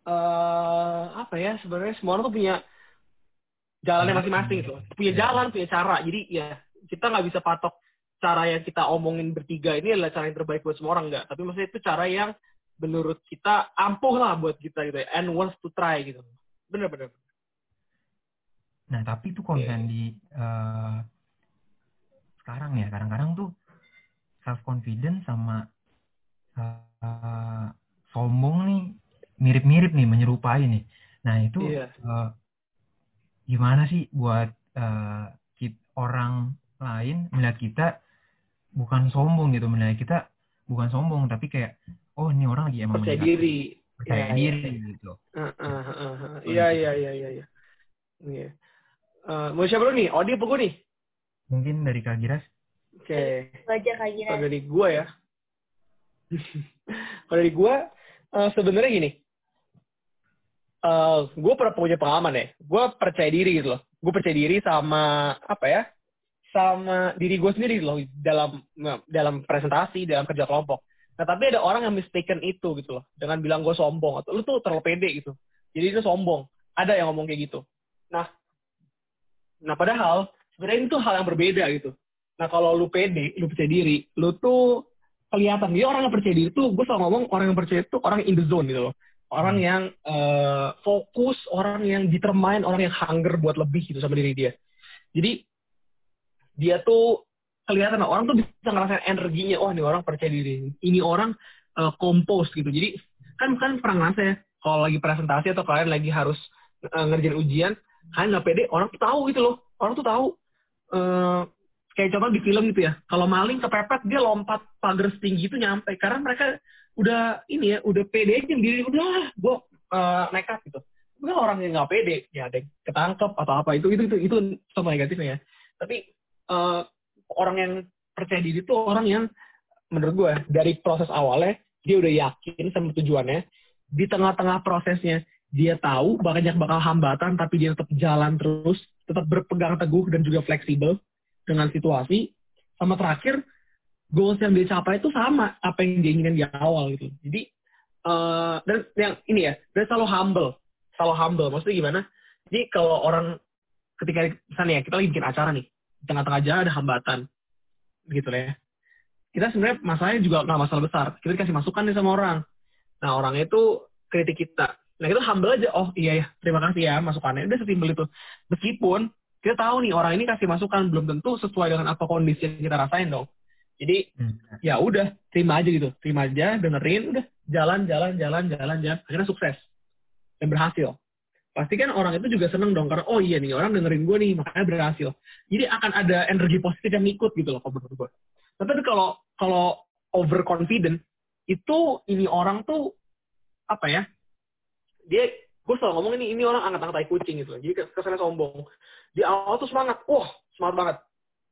[0.06, 2.56] uh, apa ya sebenarnya semua orang tuh punya
[3.82, 4.76] jalannya masing-masing gitu.
[4.94, 5.20] Punya iya.
[5.26, 5.96] jalan punya cara.
[6.06, 6.48] Jadi ya
[6.86, 7.74] kita nggak bisa patok
[8.22, 11.26] cara yang kita omongin bertiga ini adalah cara yang terbaik buat semua orang nggak.
[11.28, 12.32] Tapi maksudnya itu cara yang
[12.76, 15.08] menurut kita ampuh lah buat kita gitu ya.
[15.12, 16.22] And wants to try gitu.
[16.70, 17.10] Bener bener
[18.86, 19.82] nah tapi itu kalau yeah.
[19.82, 21.02] di uh,
[22.46, 22.94] sekarang ya.
[22.94, 23.50] Kadang-kadang tuh
[24.46, 25.66] self confidence sama
[26.62, 27.74] uh,
[28.14, 28.82] sombong nih
[29.42, 30.86] mirip-mirip nih menyerupai nih.
[31.26, 31.90] Nah itu yeah.
[31.90, 32.06] Iya.
[32.06, 32.30] uh,
[33.50, 35.34] gimana sih buat uh,
[35.96, 37.86] orang lain melihat kita
[38.76, 40.18] bukan sombong gitu melihat kita
[40.68, 41.80] bukan sombong tapi kayak
[42.20, 43.80] oh ini orang lagi emang percaya diri.
[43.96, 44.88] Percaya ya, diri ya.
[44.92, 45.12] gitu.
[46.46, 47.46] Iya iya iya iya iya.
[48.22, 48.50] Iya.
[49.56, 50.12] Mau siapa lu nih?
[50.12, 50.74] Odi apa gue nih
[51.50, 52.44] mungkin dari Kak Giras?
[53.02, 53.52] Oke.
[53.52, 53.66] Okay.
[53.68, 54.30] Baca Kak Giras.
[54.32, 55.06] Kalau dari gue ya.
[57.28, 57.74] Kalau dari gue
[58.34, 59.12] uh, sebenarnya gini.
[60.86, 60.90] Uh,
[61.34, 62.46] eh, gue pernah punya pengalaman ya.
[62.62, 63.82] Gue percaya diri gitu loh.
[64.00, 65.82] Gue percaya diri sama apa ya
[66.56, 68.64] sama diri gue sendiri loh dalam
[69.12, 70.88] dalam presentasi dalam kerja kelompok.
[71.20, 73.04] Nah tapi ada orang yang mistaken itu gitu loh.
[73.12, 75.36] Dengan bilang gue sombong atau lu tuh terlalu pede gitu.
[75.76, 76.48] Jadi itu sombong.
[76.80, 77.60] Ada yang ngomong kayak gitu.
[78.08, 78.32] Nah
[79.60, 81.90] nah padahal sebenarnya itu hal yang berbeda gitu.
[82.40, 84.88] Nah kalau lu pede lu percaya diri lu tuh
[85.32, 85.76] kelihatan.
[85.76, 88.36] Dia orang yang percaya diri tuh gue selalu ngomong orang yang percaya itu orang in
[88.40, 88.96] the zone gitu loh.
[89.32, 94.32] Orang yang uh, fokus orang yang determine orang yang hunger buat lebih gitu sama diri
[94.32, 94.52] dia.
[95.12, 95.44] Jadi
[96.56, 97.28] dia tuh
[97.68, 101.36] kelihatan orang tuh bisa ngerasain energinya oh ini orang percaya diri ini orang
[101.76, 102.70] uh, compose gitu.
[102.72, 102.96] Jadi
[103.36, 106.40] kan kan pernah ngerasa ya kalau lagi presentasi atau kalian lagi harus
[106.96, 107.74] uh, ngerjain ujian
[108.14, 109.56] kalian nggak pede orang tuh tahu gitu loh.
[109.82, 110.26] Orang tuh tahu
[110.94, 111.48] uh,
[111.96, 112.94] kayak contoh di film gitu ya.
[113.08, 115.96] Kalau maling kepepet dia lompat pagar setinggi itu nyampe.
[115.98, 116.60] Karena mereka
[117.00, 118.84] udah ini ya udah pede aja diri.
[118.84, 119.56] Udah gue
[119.96, 120.80] uh, nekat gitu.
[121.16, 123.72] Bukan orang yang nggak pede ya ada ketangkep atau apa.
[123.80, 124.36] Itu itu itu itu
[124.76, 125.38] sama negatifnya ya.
[125.80, 125.96] Tapi
[126.52, 126.84] uh,
[127.34, 127.72] orang yang
[128.12, 129.24] percaya diri itu orang yang
[129.90, 133.48] menurut gue dari proses awalnya dia udah yakin sama tujuannya.
[133.86, 139.78] Di tengah-tengah prosesnya dia tahu banyak bakal hambatan tapi dia tetap jalan terus tetap berpegang
[139.78, 140.98] teguh dan juga fleksibel
[141.46, 142.34] dengan situasi.
[142.76, 143.40] Sama terakhir
[144.12, 147.08] goals yang dia capai itu sama apa yang dia inginkan di awal gitu.
[147.24, 147.42] Jadi
[148.04, 150.50] uh, dan yang ini ya dia selalu humble.
[150.98, 151.50] Selalu humble.
[151.54, 152.02] Maksudnya gimana?
[152.50, 153.40] Jadi kalau orang
[154.02, 154.20] ketika
[154.52, 157.20] misalnya ya kita lagi bikin acara nih di tengah-tengah jalan ada hambatan
[158.12, 158.54] gitu ya.
[159.32, 161.06] Kita sebenarnya masalahnya juga nggak masalah besar.
[161.20, 162.38] Kita dikasih masukan nih sama orang.
[163.04, 166.96] Nah orangnya itu kritik kita nah kita humble aja oh iya ya terima kasih ya
[167.04, 167.48] masukannya.
[167.48, 168.06] Udah sesimpel itu.
[168.52, 169.12] Meskipun
[169.44, 172.78] kita tahu nih orang ini kasih masukan belum tentu sesuai dengan apa kondisi yang kita
[172.78, 173.28] rasain dong.
[173.76, 174.64] Jadi hmm.
[174.64, 175.90] ya udah terima aja gitu.
[176.00, 178.98] Terima aja dengerin udah jalan jalan jalan jalan jalan.
[179.04, 179.58] Akhirnya sukses.
[180.40, 180.96] Dan berhasil.
[181.56, 184.32] Pasti kan orang itu juga seneng dong karena oh iya nih orang dengerin gue nih
[184.36, 185.10] makanya berhasil.
[185.48, 188.10] Jadi akan ada energi positif yang ikut gitu loh kalau menurut gue
[188.56, 189.84] tapi kalau kalau
[190.16, 191.04] overconfident
[191.46, 192.96] itu ini orang tuh
[193.68, 194.02] apa ya
[195.06, 195.30] dia
[195.66, 197.58] gue selalu ngomong ini ini orang angkat-angkat tai kucing gitu.
[197.58, 198.66] Jadi kesannya sombong.
[199.16, 200.02] Di awal tuh semangat.
[200.06, 200.98] Wah semangat banget.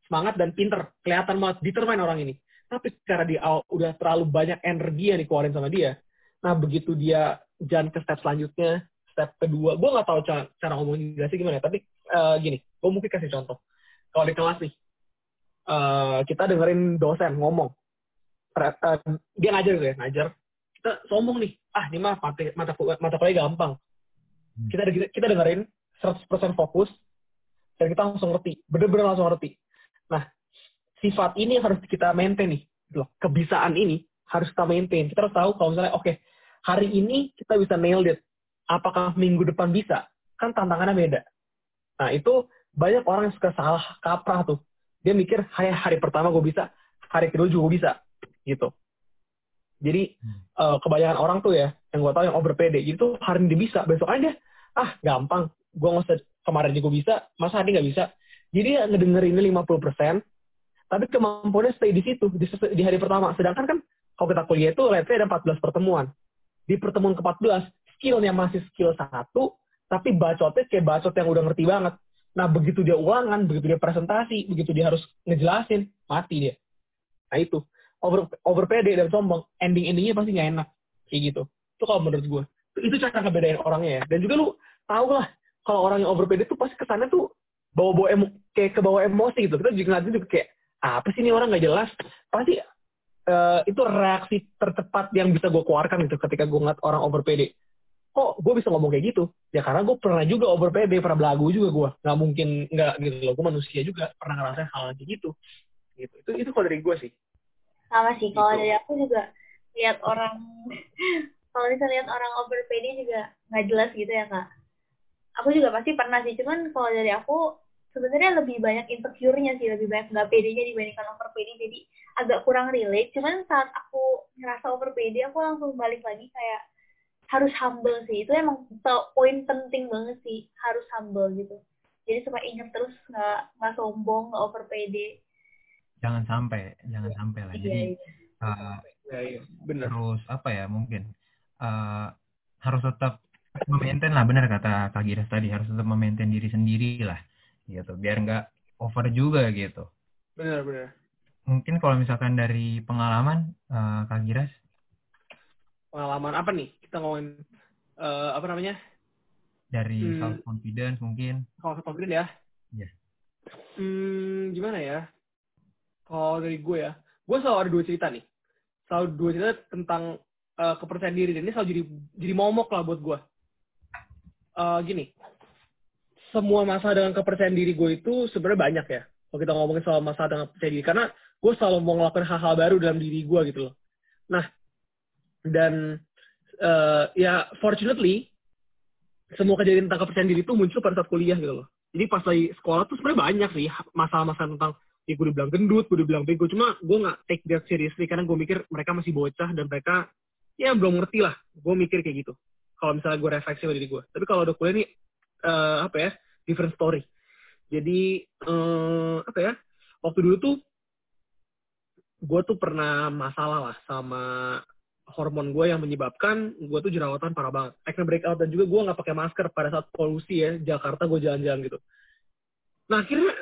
[0.05, 0.81] Semangat dan pinter.
[1.01, 1.57] Kelihatan banget.
[1.65, 2.33] Determine orang ini.
[2.69, 5.97] Tapi karena di awal udah terlalu banyak energi yang dikeluarin sama dia
[6.43, 8.83] nah begitu dia jalan ke step selanjutnya
[9.15, 11.79] step kedua gue nggak tahu cara, cara ngomongnya sih gimana tapi
[12.11, 13.63] uh, gini gue mungkin kasih contoh.
[14.11, 14.73] Kalau di kelas nih
[15.71, 17.71] uh, kita dengerin dosen ngomong.
[18.53, 18.99] Uh,
[19.33, 20.27] dia ngajar gitu ya ngajar
[20.83, 23.79] kita sombong nih ah ini mah mata mata mata kuliah gampang
[24.59, 24.67] hmm.
[24.67, 24.83] kita
[25.15, 25.63] kita dengerin
[26.03, 26.27] 100%
[26.59, 26.91] fokus
[27.79, 29.55] dan kita langsung ngerti bener-bener langsung ngerti
[30.11, 30.27] nah
[30.99, 32.61] sifat ini harus kita maintain nih
[32.99, 36.19] loh kebisaan ini harus kita maintain kita harus tahu kalau misalnya oke okay,
[36.67, 38.19] hari ini kita bisa nail it
[38.67, 40.07] apakah minggu depan bisa?
[40.39, 41.21] Kan tantangannya beda.
[41.99, 44.59] Nah, itu banyak orang yang suka salah kaprah tuh.
[45.03, 46.71] Dia mikir, hari, hari pertama gue bisa,
[47.11, 47.91] hari kedua juga bisa.
[48.47, 48.71] Gitu.
[49.83, 50.15] Jadi,
[50.55, 53.59] uh, kebanyakan orang tuh ya, yang gue tau yang over pede, itu hari ini dia
[53.67, 54.31] bisa, besok aja,
[54.79, 56.17] ah gampang, gue nggak usah
[56.47, 58.03] kemarin juga bisa, masa hari nggak bisa.
[58.55, 60.23] Jadi ya ngedengerin ini 50%,
[60.87, 63.35] tapi kemampuannya stay di situ, di, di hari pertama.
[63.35, 63.77] Sedangkan kan,
[64.15, 66.05] kalau kita kuliah itu, let's say ada 14 pertemuan.
[66.63, 67.67] Di pertemuan ke-14,
[67.97, 69.57] skillnya masih skill satu,
[69.89, 71.93] tapi bacotnya kayak bacot yang udah ngerti banget.
[72.33, 76.53] Nah, begitu dia ulangan, begitu dia presentasi, begitu dia harus ngejelasin, mati dia.
[77.29, 77.61] Nah, itu.
[78.03, 80.67] Over, over pede dan sombong, ending-endingnya pasti nggak enak.
[81.07, 81.41] Kayak gitu.
[81.79, 82.43] Itu kalau menurut gue.
[82.83, 84.03] Itu cara ngebedain orangnya ya.
[84.11, 84.47] Dan juga lu
[84.83, 85.27] tau lah,
[85.63, 87.31] kalau orang yang over pede tuh pasti kesannya tuh
[87.71, 89.55] bawa-bawa emo, kayak ke bawah emosi gitu.
[89.55, 90.47] Kita juga ngeliatnya juga kayak,
[90.83, 91.89] apa sih ini orang nggak jelas?
[92.27, 97.23] Pasti uh, itu reaksi tercepat yang bisa gue keluarkan gitu ketika gue ngeliat orang over
[97.23, 97.55] pede
[98.13, 101.49] kok gue bisa ngomong kayak gitu ya karena gue pernah juga over PB pernah belagu
[101.49, 105.29] juga gue nggak mungkin nggak gitu loh gue manusia juga pernah ngerasain hal kayak gitu
[105.97, 107.11] gitu itu itu kalau dari gue sih
[107.93, 108.59] sama sih kalau gitu.
[108.65, 109.21] dari aku juga
[109.77, 110.35] lihat orang
[111.53, 114.47] kalau bisa lihat orang over PD juga nggak jelas gitu ya kak.
[115.41, 117.53] Aku juga pasti pernah sih cuman kalau dari aku
[117.93, 121.79] sebenarnya lebih banyak insecure-nya sih lebih banyak nggak PD-nya dibandingkan over PD jadi
[122.25, 126.61] agak kurang relate cuman saat aku ngerasa over PD aku langsung balik lagi kayak
[127.33, 128.25] harus humble sih.
[128.25, 128.69] Itu emang
[129.17, 131.57] poin penting banget sih harus humble gitu.
[132.05, 135.23] Jadi supaya ingat terus nggak nggak sombong nggak over pede
[136.03, 137.15] jangan sampai jangan ya.
[137.15, 137.97] sampai lah iya, jadi iya.
[138.43, 139.39] Uh, ya, iya.
[139.63, 139.87] Bener.
[139.87, 141.15] terus apa ya mungkin
[141.63, 142.11] uh,
[142.59, 143.23] harus tetap
[143.71, 147.21] memaintain lah benar kata Kak Giras tadi harus tetap memaintain diri sendiri lah
[147.71, 148.43] gitu biar nggak
[148.83, 149.87] over juga gitu
[150.35, 150.91] benar benar
[151.47, 154.51] mungkin kalau misalkan dari pengalaman uh, Kak Giras
[155.93, 157.39] pengalaman apa nih kita ngomongin
[158.01, 158.75] uh, apa namanya
[159.71, 162.25] dari hmm, self confidence mungkin self confidence ya
[162.73, 162.91] yeah.
[163.77, 164.99] hmm, gimana ya?
[166.03, 168.23] Kalau dari gue ya, gue selalu ada dua cerita nih.
[168.87, 170.03] Selalu dua cerita tentang
[170.59, 171.81] uh, kepercayaan diri dan ini selalu jadi
[172.19, 173.17] jadi momok lah buat gue.
[174.53, 175.09] Uh, gini,
[176.29, 179.01] semua masalah dengan kepercayaan diri gue itu sebenarnya banyak ya.
[179.03, 182.75] Kalau kita ngomongin soal masalah dengan kepercayaan diri, karena gue selalu mau ngelakuin hal-hal baru
[182.77, 183.73] dalam diri gue gitu loh.
[184.29, 184.45] Nah,
[185.43, 185.99] dan
[186.61, 188.29] uh, ya fortunately
[189.33, 191.67] semua kejadian tentang kepercayaan diri itu muncul pada saat kuliah gitu loh.
[191.93, 195.99] Jadi pas lagi sekolah tuh sebenarnya banyak sih masalah-masalah tentang ya gue dibilang gendut, gue
[195.99, 196.47] dibilang bego.
[196.47, 200.07] Cuma gue nggak take that seriously karena gue mikir mereka masih bocah dan mereka
[200.55, 201.35] ya belum ngerti lah.
[201.55, 202.33] Gue mikir kayak gitu.
[202.79, 204.01] Kalau misalnya gue refleksi sama diri gue.
[204.11, 204.87] Tapi kalau udah kuliah nih
[205.43, 206.11] uh, apa ya
[206.47, 207.03] different story.
[207.67, 209.53] Jadi uh, apa ya
[210.03, 210.55] waktu dulu tuh
[212.23, 214.23] gue tuh pernah masalah lah sama
[215.03, 217.73] hormon gue yang menyebabkan gue tuh jerawatan parah banget.
[217.83, 221.59] Acne breakout dan juga gue nggak pakai masker pada saat polusi ya Jakarta gue jalan-jalan
[221.67, 221.77] gitu.
[222.87, 223.35] Nah akhirnya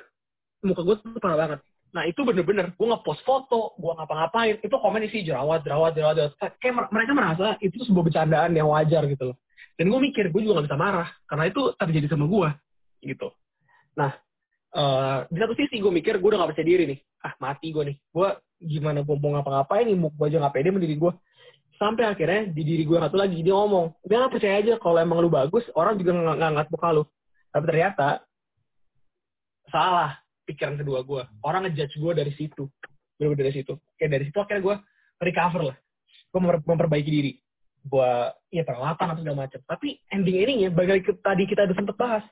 [0.64, 1.60] muka gue tuh parah banget.
[1.92, 6.34] Nah itu bener-bener gue nge-post foto, gue ngapa-ngapain, itu komen isi jerawat, jerawat, jerawat, jerawat.
[6.64, 9.38] Kayak mereka merasa itu sebuah bercandaan yang wajar gitu loh.
[9.76, 12.50] Dan gue mikir gue juga gak bisa marah karena itu terjadi sama gue
[13.12, 13.28] gitu.
[13.98, 14.12] Nah
[14.78, 17.00] uh, di satu sisi gue mikir gue udah gak percaya diri nih.
[17.26, 17.98] Ah mati gue nih.
[18.14, 18.30] Gue
[18.62, 21.12] gimana gue mau ngapa-ngapain nih, gue aja gak pede mendiri gue
[21.82, 25.18] sampai akhirnya di diri gue satu lagi dia ngomong dia nggak percaya aja kalau emang
[25.18, 27.04] lu bagus orang juga nggak ngangkat muka lu
[27.50, 28.08] tapi ternyata
[29.74, 32.68] salah pikiran kedua gue orang ngejudge gue dari situ.
[33.18, 33.74] Bener dari situ.
[33.98, 34.76] Kayak dari situ akhirnya gue
[35.22, 35.78] recover lah.
[36.32, 37.32] Gue memper memperbaiki diri.
[37.82, 38.10] Gue
[38.54, 39.60] ya peralatan atau segala macam.
[39.66, 42.24] Tapi ending ini ya bagi tadi kita udah sempet bahas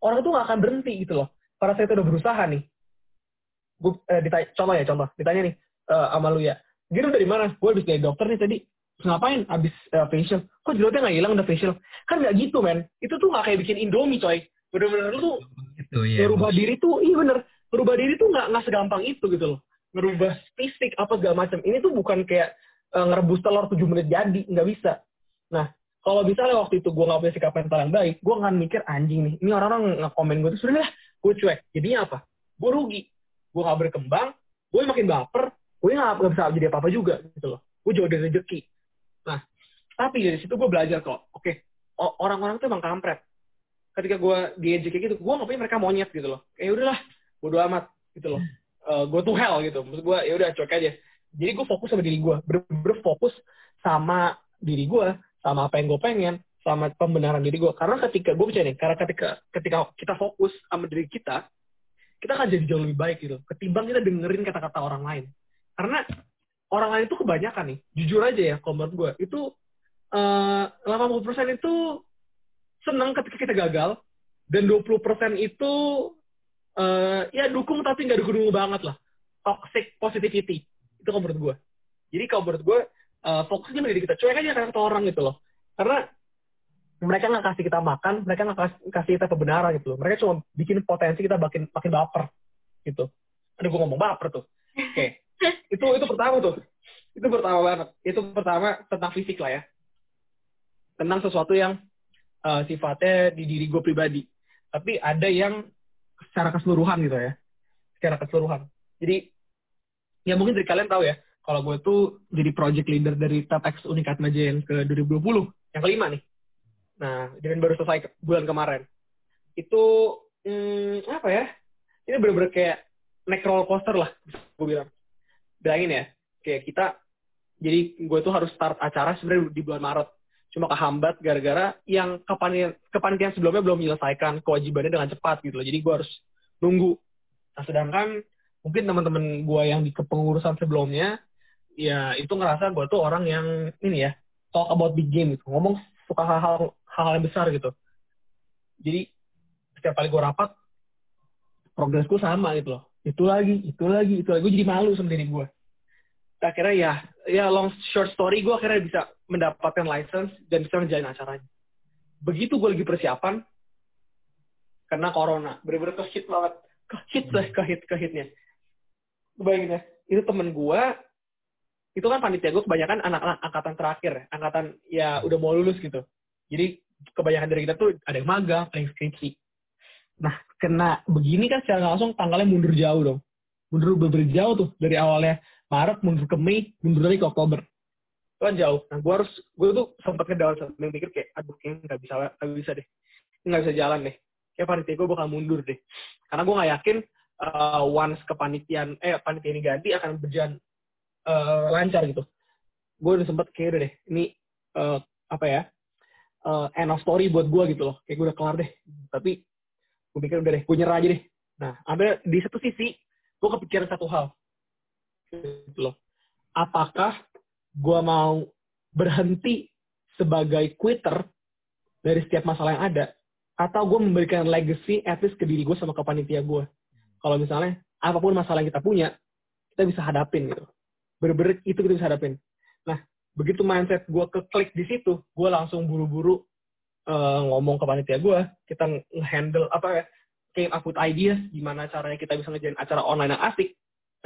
[0.00, 1.28] orang itu nggak akan berhenti gitu loh.
[1.58, 2.62] Pada saya itu udah berusaha nih.
[3.78, 5.08] Gue eh, ditanya, contoh ya contoh.
[5.18, 5.54] Ditanya nih
[5.90, 6.54] uh, sama lu ya.
[6.88, 7.52] Gitu dari mana?
[7.58, 8.56] Gue habis dari dokter nih tadi.
[8.98, 9.46] Ngapain?
[9.46, 10.42] Abis uh, facial.
[10.66, 11.72] Kok jerawatnya nggak hilang udah facial?
[12.08, 12.86] Kan nggak gitu men.
[12.98, 14.42] Itu tuh nggak kayak bikin indomie coy.
[14.68, 15.36] Bener-bener lu tuh
[15.88, 17.38] itu, ya, merubah diri tuh iya bener
[17.72, 19.60] merubah diri tuh nggak nggak segampang itu gitu loh.
[19.96, 21.58] Merubah fisik apa segala macam.
[21.64, 22.56] Ini tuh bukan kayak
[22.92, 25.00] uh, ngerebus telur 7 menit jadi nggak bisa.
[25.52, 25.72] Nah
[26.04, 29.20] kalau misalnya waktu itu gue nggak punya sikap mental yang baik gue akan mikir anjing
[29.28, 31.58] nih ini orang-orang nge-komen gue tuh sudah lah gue cuek.
[31.74, 32.18] Jadinya apa?
[32.56, 33.02] Gue rugi.
[33.52, 34.28] Gue nggak berkembang
[34.68, 35.44] gue makin baper
[35.78, 37.60] gue nggak bisa jadi apa apa juga gitu loh.
[37.86, 38.60] Gue jauh dari rezeki.
[39.24, 39.38] Nah,
[39.94, 41.64] tapi dari situ gue belajar kok, oke, okay,
[41.96, 43.22] orang-orang tuh emang kampret.
[43.94, 46.40] Ketika gue diejek kayak gitu, gue ngapain mereka monyet gitu loh.
[46.58, 46.98] Kayak udahlah,
[47.38, 48.42] bodo amat gitu loh.
[48.88, 49.84] Uh, go to hell gitu.
[49.84, 50.90] Maksud gue, ya udah cuek aja.
[51.36, 52.36] Jadi gue fokus sama diri gue,
[52.82, 53.34] berfokus
[53.84, 57.72] sama diri gue, sama apa yang gue pengen, sama pembenaran diri gue.
[57.76, 61.46] Karena ketika gue percaya nih, karena ketika ketika kita fokus sama diri kita,
[62.18, 63.36] kita akan jadi jauh lebih baik gitu.
[63.46, 65.24] Ketimbang kita dengerin kata-kata orang lain.
[65.78, 66.02] Karena
[66.74, 69.40] orang lain itu kebanyakan nih, jujur aja ya, menurut gue, itu
[70.12, 72.02] eh, uh, 80% itu
[72.82, 74.00] senang ketika kita gagal,
[74.48, 75.72] dan 20% itu
[76.78, 78.96] uh, ya dukung tapi nggak dukung banget lah.
[79.42, 80.62] Toxic positivity.
[81.02, 81.54] Itu kalau menurut gue.
[82.14, 82.78] Jadi kalau menurut gue,
[83.26, 84.14] uh, fokusnya menjadi kita.
[84.16, 85.42] Cuek aja kata orang gitu loh.
[85.76, 86.06] Karena
[86.98, 89.98] mereka nggak kasih kita makan, mereka nggak kasih, kasih kita kebenaran gitu loh.
[89.98, 92.22] Mereka cuma bikin potensi kita makin makin baper
[92.86, 93.10] gitu.
[93.58, 94.44] Aduh, gue ngomong baper tuh.
[94.74, 94.94] Oke.
[94.94, 95.10] Okay
[95.74, 96.54] itu itu pertama tuh
[97.14, 99.62] itu pertama banget itu pertama tentang fisik lah ya
[100.98, 101.78] tentang sesuatu yang
[102.42, 104.22] uh, sifatnya di diri gue pribadi
[104.68, 105.66] tapi ada yang
[106.30, 107.32] secara keseluruhan gitu ya.
[107.98, 108.66] Secara keseluruhan.
[108.98, 109.30] Jadi
[110.26, 114.20] ya mungkin dari kalian tahu ya kalau gue tuh jadi project leader dari TEDx Unikat
[114.20, 116.22] Maja yang ke 2020 yang kelima nih.
[117.00, 118.82] Nah dan baru selesai bulan kemarin.
[119.56, 121.44] Itu hmm, apa ya?
[122.08, 122.84] Ini bener-bener kayak
[123.28, 124.88] naik roller coaster lah gue bilang.
[125.58, 126.04] Bilangin ya
[126.42, 126.84] kayak kita
[127.58, 130.08] jadi gue tuh harus start acara sebenarnya di bulan Maret
[130.48, 135.66] cuma kehambat gara-gara yang kepanitiaan, sebelumnya belum menyelesaikan kewajibannya dengan cepat gitu loh.
[135.66, 136.10] Jadi gue harus
[136.64, 136.96] nunggu.
[137.58, 138.06] Nah sedangkan
[138.64, 141.20] mungkin teman-teman gue yang di kepengurusan sebelumnya
[141.78, 143.46] ya itu ngerasa gue tuh orang yang
[143.84, 144.16] ini ya
[144.50, 145.44] talk about big game gitu.
[145.52, 145.76] Ngomong
[146.08, 147.70] suka hal-hal hal yang besar gitu.
[148.80, 149.12] Jadi
[149.78, 150.50] setiap kali gue rapat
[151.76, 152.82] progresku sama gitu loh.
[153.06, 154.42] Itu lagi, itu lagi, itu lagi.
[154.42, 155.46] Gue jadi malu sama diri gue.
[156.38, 156.92] Akhirnya ya,
[157.26, 161.46] ya long short story gue akhirnya bisa mendapatkan license dan bisa menjalin acaranya.
[162.24, 163.44] Begitu gue lagi persiapan,
[164.88, 166.56] karena corona, bener-bener kehit banget.
[166.88, 168.26] Kehit lah, kehit, kehitnya.
[169.36, 170.80] Bayangin ya, itu temen gue,
[171.94, 176.02] itu kan panitia gue kebanyakan anak-anak angkatan terakhir, angkatan ya udah mau lulus gitu.
[176.48, 176.80] Jadi
[177.14, 179.36] kebanyakan dari kita tuh ada yang magang, ada yang skripsi.
[180.18, 183.18] Nah, kena begini kan secara langsung tanggalnya mundur jauh dong.
[183.70, 184.68] Mundur bener jauh tuh.
[184.80, 185.38] Dari awalnya
[185.70, 187.62] Maret, mundur ke Mei, mundur lagi ke Oktober.
[188.38, 188.80] Itu kan jauh.
[188.88, 192.58] Nah, gue harus, gue tuh sempat ngedown, sampai mikir kayak, aduh, kayaknya nggak bisa, nggak
[192.62, 192.86] bisa deh.
[193.42, 194.14] Nggak bisa jalan deh.
[194.54, 195.78] Kayak panitia gue bakal mundur deh.
[196.30, 196.96] Karena gue nggak yakin
[197.42, 200.52] uh, once kepanitiaan eh panitia ini ganti akan berjalan
[201.26, 202.22] uh, lancar gitu
[202.98, 204.34] gue udah sempet kayak deh ini
[204.74, 204.98] uh,
[205.30, 205.62] apa ya
[206.46, 208.70] uh, end of story buat gue gitu loh kayak gue udah kelar deh
[209.14, 209.42] tapi
[210.10, 211.22] gue pikir udah deh gue nyerah aja deh
[211.58, 212.94] nah ada di satu sisi
[213.38, 214.34] gue kepikiran satu hal
[215.30, 215.94] gitu loh
[216.56, 217.14] apakah
[217.78, 218.42] gue mau
[218.90, 219.70] berhenti
[220.18, 221.22] sebagai quitter
[222.02, 223.04] dari setiap masalah yang ada
[223.58, 226.66] atau gue memberikan legacy at least ke diri gue sama ke panitia gue
[227.22, 229.08] kalau misalnya apa pun masalah yang kita punya
[229.74, 230.66] kita bisa hadapin gitu.
[231.18, 232.38] Bener-bener itu kita bisa hadapin.
[232.86, 232.98] Nah
[233.34, 236.42] begitu mindset gue ke klik di situ gue langsung buru-buru
[237.06, 240.04] uh, ngomong ke panitia gue kita handle apa ya
[240.54, 243.74] came up with ideas gimana caranya kita bisa ngejalan acara online yang asik.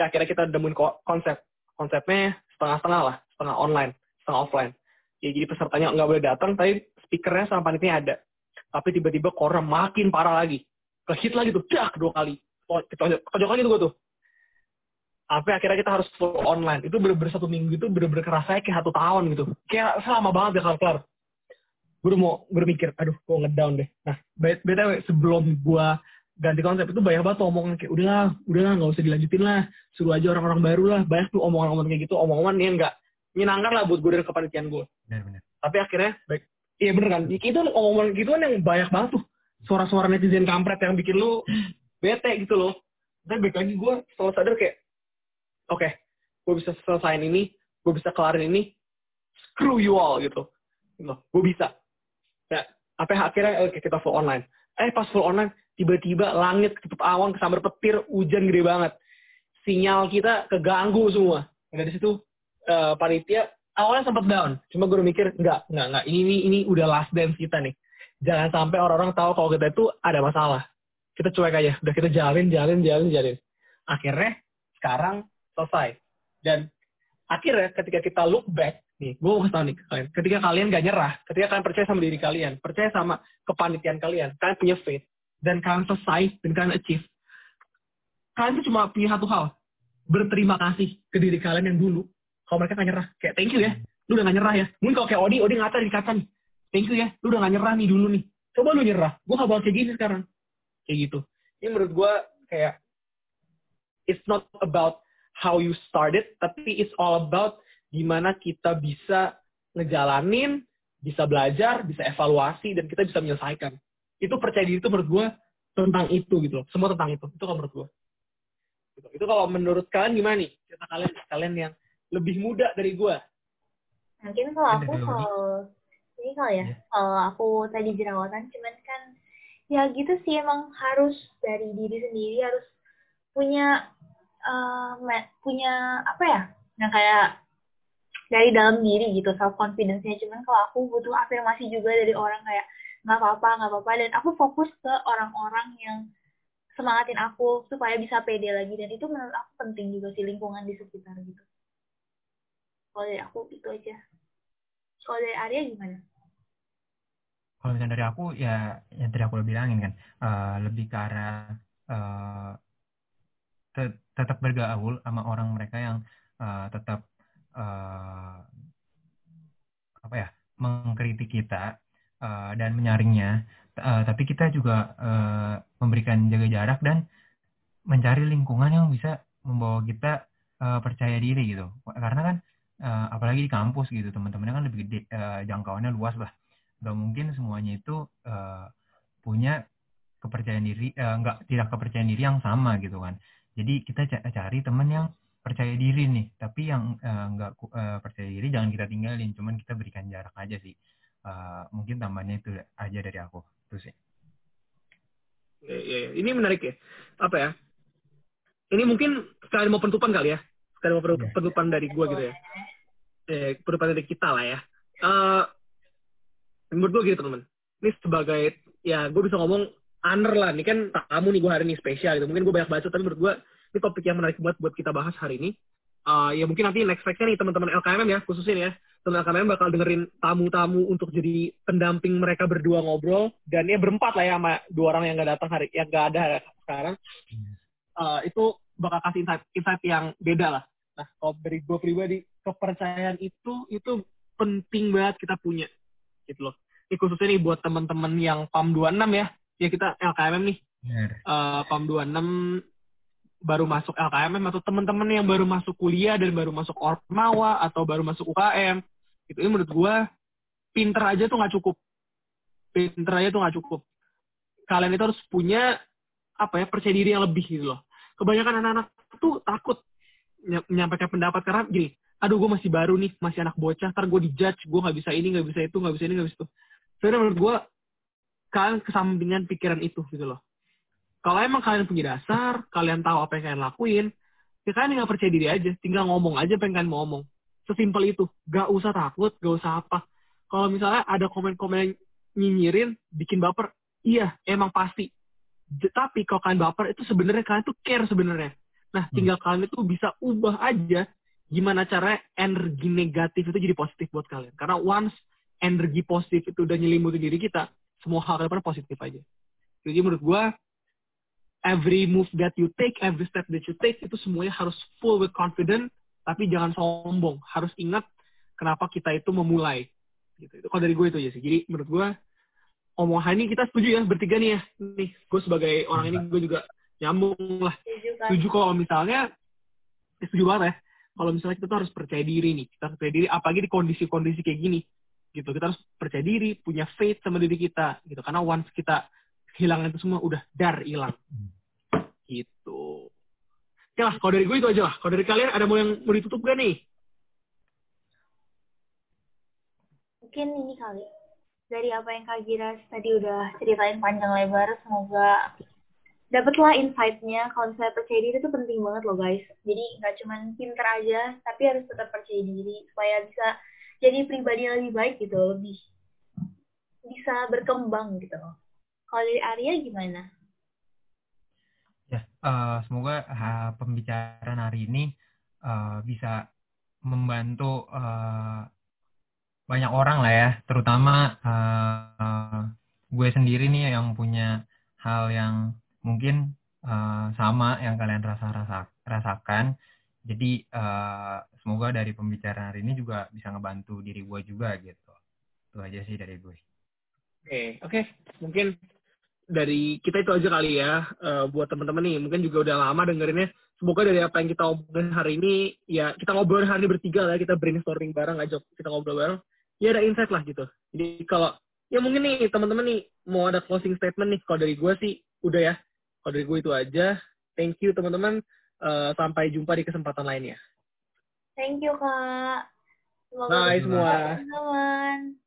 [0.01, 1.37] Akhirnya kita nemuin konsep.
[1.77, 3.91] Konsepnya setengah-setengah lah setengah online
[4.23, 4.73] setengah offline.
[5.19, 8.15] Ya jadi pesertanya nggak boleh datang tapi speakernya sama panitia ada.
[8.71, 10.63] Tapi tiba-tiba corona makin parah lagi.
[11.11, 12.39] Kehit lagi tuh dak dua kali.
[12.71, 13.93] Kocok lagi tuh gue tuh.
[15.27, 16.87] Sampai akhirnya kita harus full online.
[16.87, 19.45] Itu bener-bener satu minggu itu bener-bener kerasa kayak satu tahun gitu.
[19.67, 21.03] Kayak selama banget ya kelar
[22.03, 23.89] gue mau berpikir aduh gue ngedown deh.
[24.03, 25.87] Nah btw sebelum gue
[26.43, 29.61] ganti konsep itu banyak banget omongan kayak udahlah udahlah nggak usah dilanjutin lah.
[29.95, 31.03] Suruh aja orang-orang baru lah.
[31.07, 32.15] Banyak tuh omongan-omongan kayak gitu.
[32.19, 32.95] Omongan yang nggak
[33.33, 34.85] menyenangkan lah buat gue dari kepanitiaan gue.
[35.09, 35.41] Benar-benar.
[35.63, 36.43] Tapi akhirnya baik.
[36.83, 37.23] Iya bener kan.
[37.31, 39.23] Itu omongan gitu kan yang banyak banget tuh.
[39.63, 41.47] Suara-suara netizen kampret yang bikin lu
[42.03, 42.75] bete gitu loh.
[43.23, 44.75] Tapi baik lagi gue selalu sadar kayak,
[45.71, 45.95] oke, okay,
[46.43, 47.55] gue bisa selesaiin ini,
[47.87, 48.75] gue bisa kelarin ini,
[49.47, 50.51] screw you all gitu.
[50.99, 51.15] gitu.
[51.31, 51.71] Gue bisa.
[52.51, 52.67] Ya,
[52.99, 54.43] apa akhirnya okay, kita full online.
[54.83, 58.93] Eh pas full online, tiba-tiba langit ketutup awan, kesambar petir, hujan gede banget.
[59.63, 61.47] Sinyal kita keganggu semua.
[61.71, 62.19] Dan dari situ
[62.69, 63.49] uh, panitia
[63.79, 64.51] awalnya sempat down.
[64.71, 66.05] Cuma gue mikir enggak, enggak, enggak.
[66.07, 67.75] Ini, ini ini udah last dance kita nih.
[68.23, 70.63] Jangan sampai orang-orang tahu kalau kita itu ada masalah.
[71.13, 71.73] Kita cuek aja.
[71.83, 73.37] Udah kita jalin, jalin, jalin, jalin.
[73.89, 74.39] Akhirnya
[74.79, 75.27] sekarang
[75.59, 75.99] selesai.
[76.43, 76.71] Dan
[77.27, 80.07] akhirnya ketika kita look back, nih, gue mau kasih tau nih kalian.
[80.15, 84.57] Ketika kalian gak nyerah, ketika kalian percaya sama diri kalian, percaya sama kepanitiaan kalian, kalian
[84.63, 85.05] punya faith,
[85.43, 87.05] dan kalian selesai, dan kalian achieve,
[88.39, 89.45] kalian tuh cuma punya satu hal,
[90.07, 92.07] berterima kasih ke diri kalian yang dulu,
[92.53, 93.73] kalau mereka nggak nyerah kayak thank you ya
[94.13, 94.67] lu udah gak nyerah ya.
[94.85, 96.27] Mungkin kalau kayak Odi Odi ngata di kaca nih
[96.69, 98.23] thank you ya lu udah gak nyerah nih dulu nih.
[98.53, 100.23] Coba lu nyerah gue gak bakal kayak gini sekarang.
[100.85, 101.19] Kayak gitu.
[101.65, 102.13] Ini menurut gue
[102.53, 102.75] kayak
[104.05, 105.01] it's not about
[105.33, 109.33] how you started tapi it's all about gimana kita bisa
[109.73, 110.61] ngejalanin
[111.01, 113.73] bisa belajar bisa evaluasi dan kita bisa menyelesaikan.
[114.21, 115.27] Itu percaya diri itu menurut gue
[115.73, 116.67] tentang itu gitu loh.
[116.69, 117.25] Semua tentang itu.
[117.33, 117.87] Itu kalau menurut gue
[118.93, 119.09] gitu.
[119.17, 120.51] itu kalau menurut kalian gimana nih?
[120.69, 121.73] Cerita kalian kalian yang
[122.13, 123.17] lebih muda dari gue.
[124.23, 125.37] Mungkin kalau aku kalau
[126.23, 126.69] ini kalau ya, yeah.
[126.93, 129.03] kalau aku tadi jerawatan, cuman kan
[129.67, 132.65] ya gitu sih emang harus dari diri sendiri harus
[133.33, 133.89] punya
[134.45, 134.95] uh,
[135.43, 136.41] punya apa ya,
[136.79, 137.43] yang kayak
[138.33, 142.65] dari dalam diri gitu self confidence-nya cuman kalau aku butuh afirmasi juga dari orang kayak
[143.05, 145.99] nggak apa-apa nggak apa-apa dan aku fokus ke orang-orang yang
[146.73, 150.81] semangatin aku supaya bisa pede lagi dan itu menurut aku penting juga sih lingkungan di
[150.81, 151.43] sekitar gitu
[152.93, 153.97] kalau dari aku itu aja.
[155.03, 155.99] Kalau dari Arya gimana?
[157.59, 161.47] Kalau misalnya dari aku ya yang tadi aku udah bilangin kan uh, lebih ke arah
[161.89, 162.53] uh,
[164.13, 165.97] tetap bergaul sama orang mereka yang
[166.43, 167.07] uh, tetap
[167.57, 168.45] uh,
[170.03, 170.29] apa ya
[170.59, 171.79] mengkritik kita
[172.21, 173.47] uh, dan menyaringnya.
[173.73, 177.09] Uh, tapi kita juga uh, memberikan jaga jarak dan
[177.89, 180.29] mencari lingkungan yang bisa membawa kita
[180.61, 181.73] uh, percaya diri gitu.
[181.89, 182.37] Karena kan
[182.83, 186.31] uh, apalagi di kampus gitu teman-temannya kan lebih gede uh, jangkauannya luas lah.
[186.83, 188.67] Nggak mungkin semuanya itu uh,
[189.23, 189.63] punya
[190.19, 193.17] kepercayaan diri uh, nggak tidak kepercayaan diri yang sama gitu kan.
[193.55, 195.07] Jadi kita cari teman yang
[195.43, 199.73] percaya diri nih tapi yang uh, nggak uh, percaya diri jangan kita tinggalin cuman kita
[199.79, 200.75] berikan jarak aja sih.
[201.23, 203.97] Uh, mungkin tambahnya itu aja dari aku terus sih.
[205.63, 206.75] Ya, ini menarik ya.
[207.23, 207.51] Apa ya?
[208.75, 210.43] Ini mungkin sekali mau penutupan kali ya
[210.83, 211.31] sekali mau iya.
[211.31, 212.35] penutupan dari gua gitu ya
[213.29, 214.59] eh, penutupan dari kita lah ya.
[215.03, 215.43] Uh,
[216.73, 217.45] menurut gue gitu teman-teman.
[217.83, 218.43] Ini sebagai
[218.83, 219.69] ya gue bisa ngomong
[220.03, 220.51] aner lah.
[220.55, 220.79] Ini kan
[221.11, 222.27] tamu nih gue hari ini spesial gitu.
[222.27, 223.33] Mungkin gue banyak baca tapi menurut gue
[223.73, 225.51] ini topik yang menarik buat buat kita bahas hari ini.
[226.03, 228.71] Uh, ya mungkin nanti next nya nih teman-teman LKMM ya khususnya ya
[229.07, 234.27] teman LKMM bakal dengerin tamu-tamu untuk jadi pendamping mereka berdua ngobrol dan ya berempat lah
[234.27, 236.95] ya sama dua orang yang gak datang hari yang gak ada sekarang
[238.03, 238.51] uh, itu
[238.83, 240.63] bakal kasih insight insight yang beda lah
[241.03, 244.07] nah kalau dari gue pribadi kepercayaan itu itu
[244.39, 245.67] penting banget kita punya
[246.31, 246.55] gitu loh.
[246.87, 249.27] Ini khususnya nih buat teman-teman yang PAM 26 ya.
[249.59, 250.59] Ya kita LKMM nih.
[251.27, 252.63] Uh, PAM 26
[253.43, 258.07] baru masuk LKMM atau teman-teman yang baru masuk kuliah dan baru masuk Ormawa atau baru
[258.07, 258.79] masuk UKM
[259.27, 259.95] itu ini menurut gue
[260.71, 261.75] pinter aja tuh nggak cukup.
[262.71, 263.81] Pinter aja tuh nggak cukup.
[264.71, 265.81] Kalian itu harus punya
[266.39, 267.83] apa ya percaya diri yang lebih gitu loh.
[268.15, 268.87] Kebanyakan anak-anak
[269.19, 269.83] tuh takut
[270.69, 271.89] menyampaikan pendapat karena gini
[272.23, 275.35] aduh gue masih baru nih masih anak bocah ntar gue dijudge gue nggak bisa ini
[275.35, 276.47] nggak bisa itu nggak bisa ini nggak bisa itu
[276.99, 277.55] sebenarnya menurut gue
[278.53, 280.39] kalian kesampingan pikiran itu gitu loh
[281.23, 284.07] kalau emang kalian punya dasar, kalian tahu apa yang kalian lakuin,
[284.67, 287.23] ya kalian tinggal percaya diri aja, tinggal ngomong aja yang kalian mau ngomong.
[287.63, 290.03] Sesimpel itu, gak usah takut, gak usah apa.
[290.51, 291.91] Kalau misalnya ada komen-komen yang
[292.35, 293.71] nyinyirin, bikin baper,
[294.03, 295.15] iya, emang pasti.
[295.71, 298.51] Tapi kalau kalian baper, itu sebenarnya kalian tuh care sebenarnya.
[298.93, 299.15] Nah, hmm.
[299.17, 299.45] tinggal hmm.
[299.45, 301.09] kalian itu bisa ubah aja
[301.53, 304.57] gimana caranya energi negatif itu jadi positif buat kalian.
[304.57, 305.13] Karena once
[305.61, 307.69] energi positif itu udah nyelimuti diri kita,
[308.01, 309.21] semua hal kalian positif aja.
[309.85, 310.43] Jadi menurut gue,
[311.63, 315.35] every move that you take, every step that you take itu semuanya harus full with
[315.37, 315.93] confidence,
[316.25, 317.37] tapi jangan sombong.
[317.45, 318.07] Harus ingat
[318.57, 319.87] kenapa kita itu memulai.
[320.41, 320.65] Gitu.
[320.65, 321.43] Itu kalau dari gue itu aja sih.
[321.43, 322.07] Jadi menurut gue
[322.99, 324.61] omongan ini kita setuju ya bertiga nih ya.
[324.81, 326.65] Nih, gue sebagai orang ini gue juga
[327.03, 327.75] nyambung lah.
[328.31, 329.35] Setuju kalau misalnya,
[330.23, 330.75] ya setuju banget ya.
[331.13, 332.67] Kalau misalnya kita tuh harus percaya diri nih.
[332.71, 334.81] Kita percaya diri, apalagi di kondisi-kondisi kayak gini.
[335.35, 335.49] Gitu.
[335.51, 338.01] Kita harus percaya diri, punya faith sama diri kita.
[338.07, 338.23] Gitu.
[338.23, 339.05] Karena once kita
[339.57, 341.13] hilang itu semua udah dar hilang
[342.25, 343.09] gitu
[343.93, 346.15] oke lah kalau dari gue itu aja lah kalau dari kalian ada mau yang mau
[346.17, 346.81] ditutup gak nih
[350.25, 351.05] mungkin ini kali
[351.69, 355.57] dari apa yang Kak Giras tadi udah ceritain panjang lebar semoga
[356.33, 357.53] dapatlah insight-nya.
[357.53, 359.45] Kalau misalnya percaya diri itu penting banget loh guys.
[359.63, 363.47] Jadi nggak cuma pinter aja tapi harus tetap percaya diri supaya bisa
[364.03, 365.79] jadi pribadi yang lebih baik gitu lebih
[367.03, 368.39] bisa berkembang gitu
[369.13, 370.23] kalau dari Arya gimana?
[372.09, 375.13] Ya, uh, semoga uh, pembicaraan hari ini
[375.61, 376.49] uh, bisa
[377.05, 378.65] membantu uh,
[379.69, 382.73] banyak orang lah ya, terutama uh,
[383.13, 384.65] gue sendiri nih yang punya
[385.05, 389.75] hal yang mungkin uh, sama yang kalian rasa rasa rasakan.
[390.23, 395.15] Jadi uh, semoga dari pembicaraan hari ini juga bisa ngebantu diri gue juga gitu.
[395.71, 396.55] Itu aja sih dari gue.
[397.43, 397.91] Oke, okay, oke.
[397.91, 398.03] Okay.
[398.39, 398.67] Mungkin
[399.53, 403.51] dari kita itu aja kali ya uh, buat teman-teman nih mungkin juga udah lama dengerinnya
[403.77, 405.55] semoga dari apa yang kita obrolin hari ini
[405.91, 409.39] ya kita ngobrol hari ini bertiga lah kita brainstorming bareng aja kita ngobrol bareng
[409.83, 411.51] ya ada insight lah gitu jadi kalau
[411.91, 415.61] ya mungkin nih teman-teman nih mau ada closing statement nih kalau dari gue sih udah
[415.61, 415.75] ya
[416.23, 417.19] kalau dari gue itu aja.
[417.59, 418.41] Thank you teman-teman.
[418.83, 420.59] Uh, sampai jumpa di kesempatan lainnya.
[421.55, 422.67] Thank you kak.
[423.31, 424.43] Semoga Bye semua.
[424.43, 425.42] teman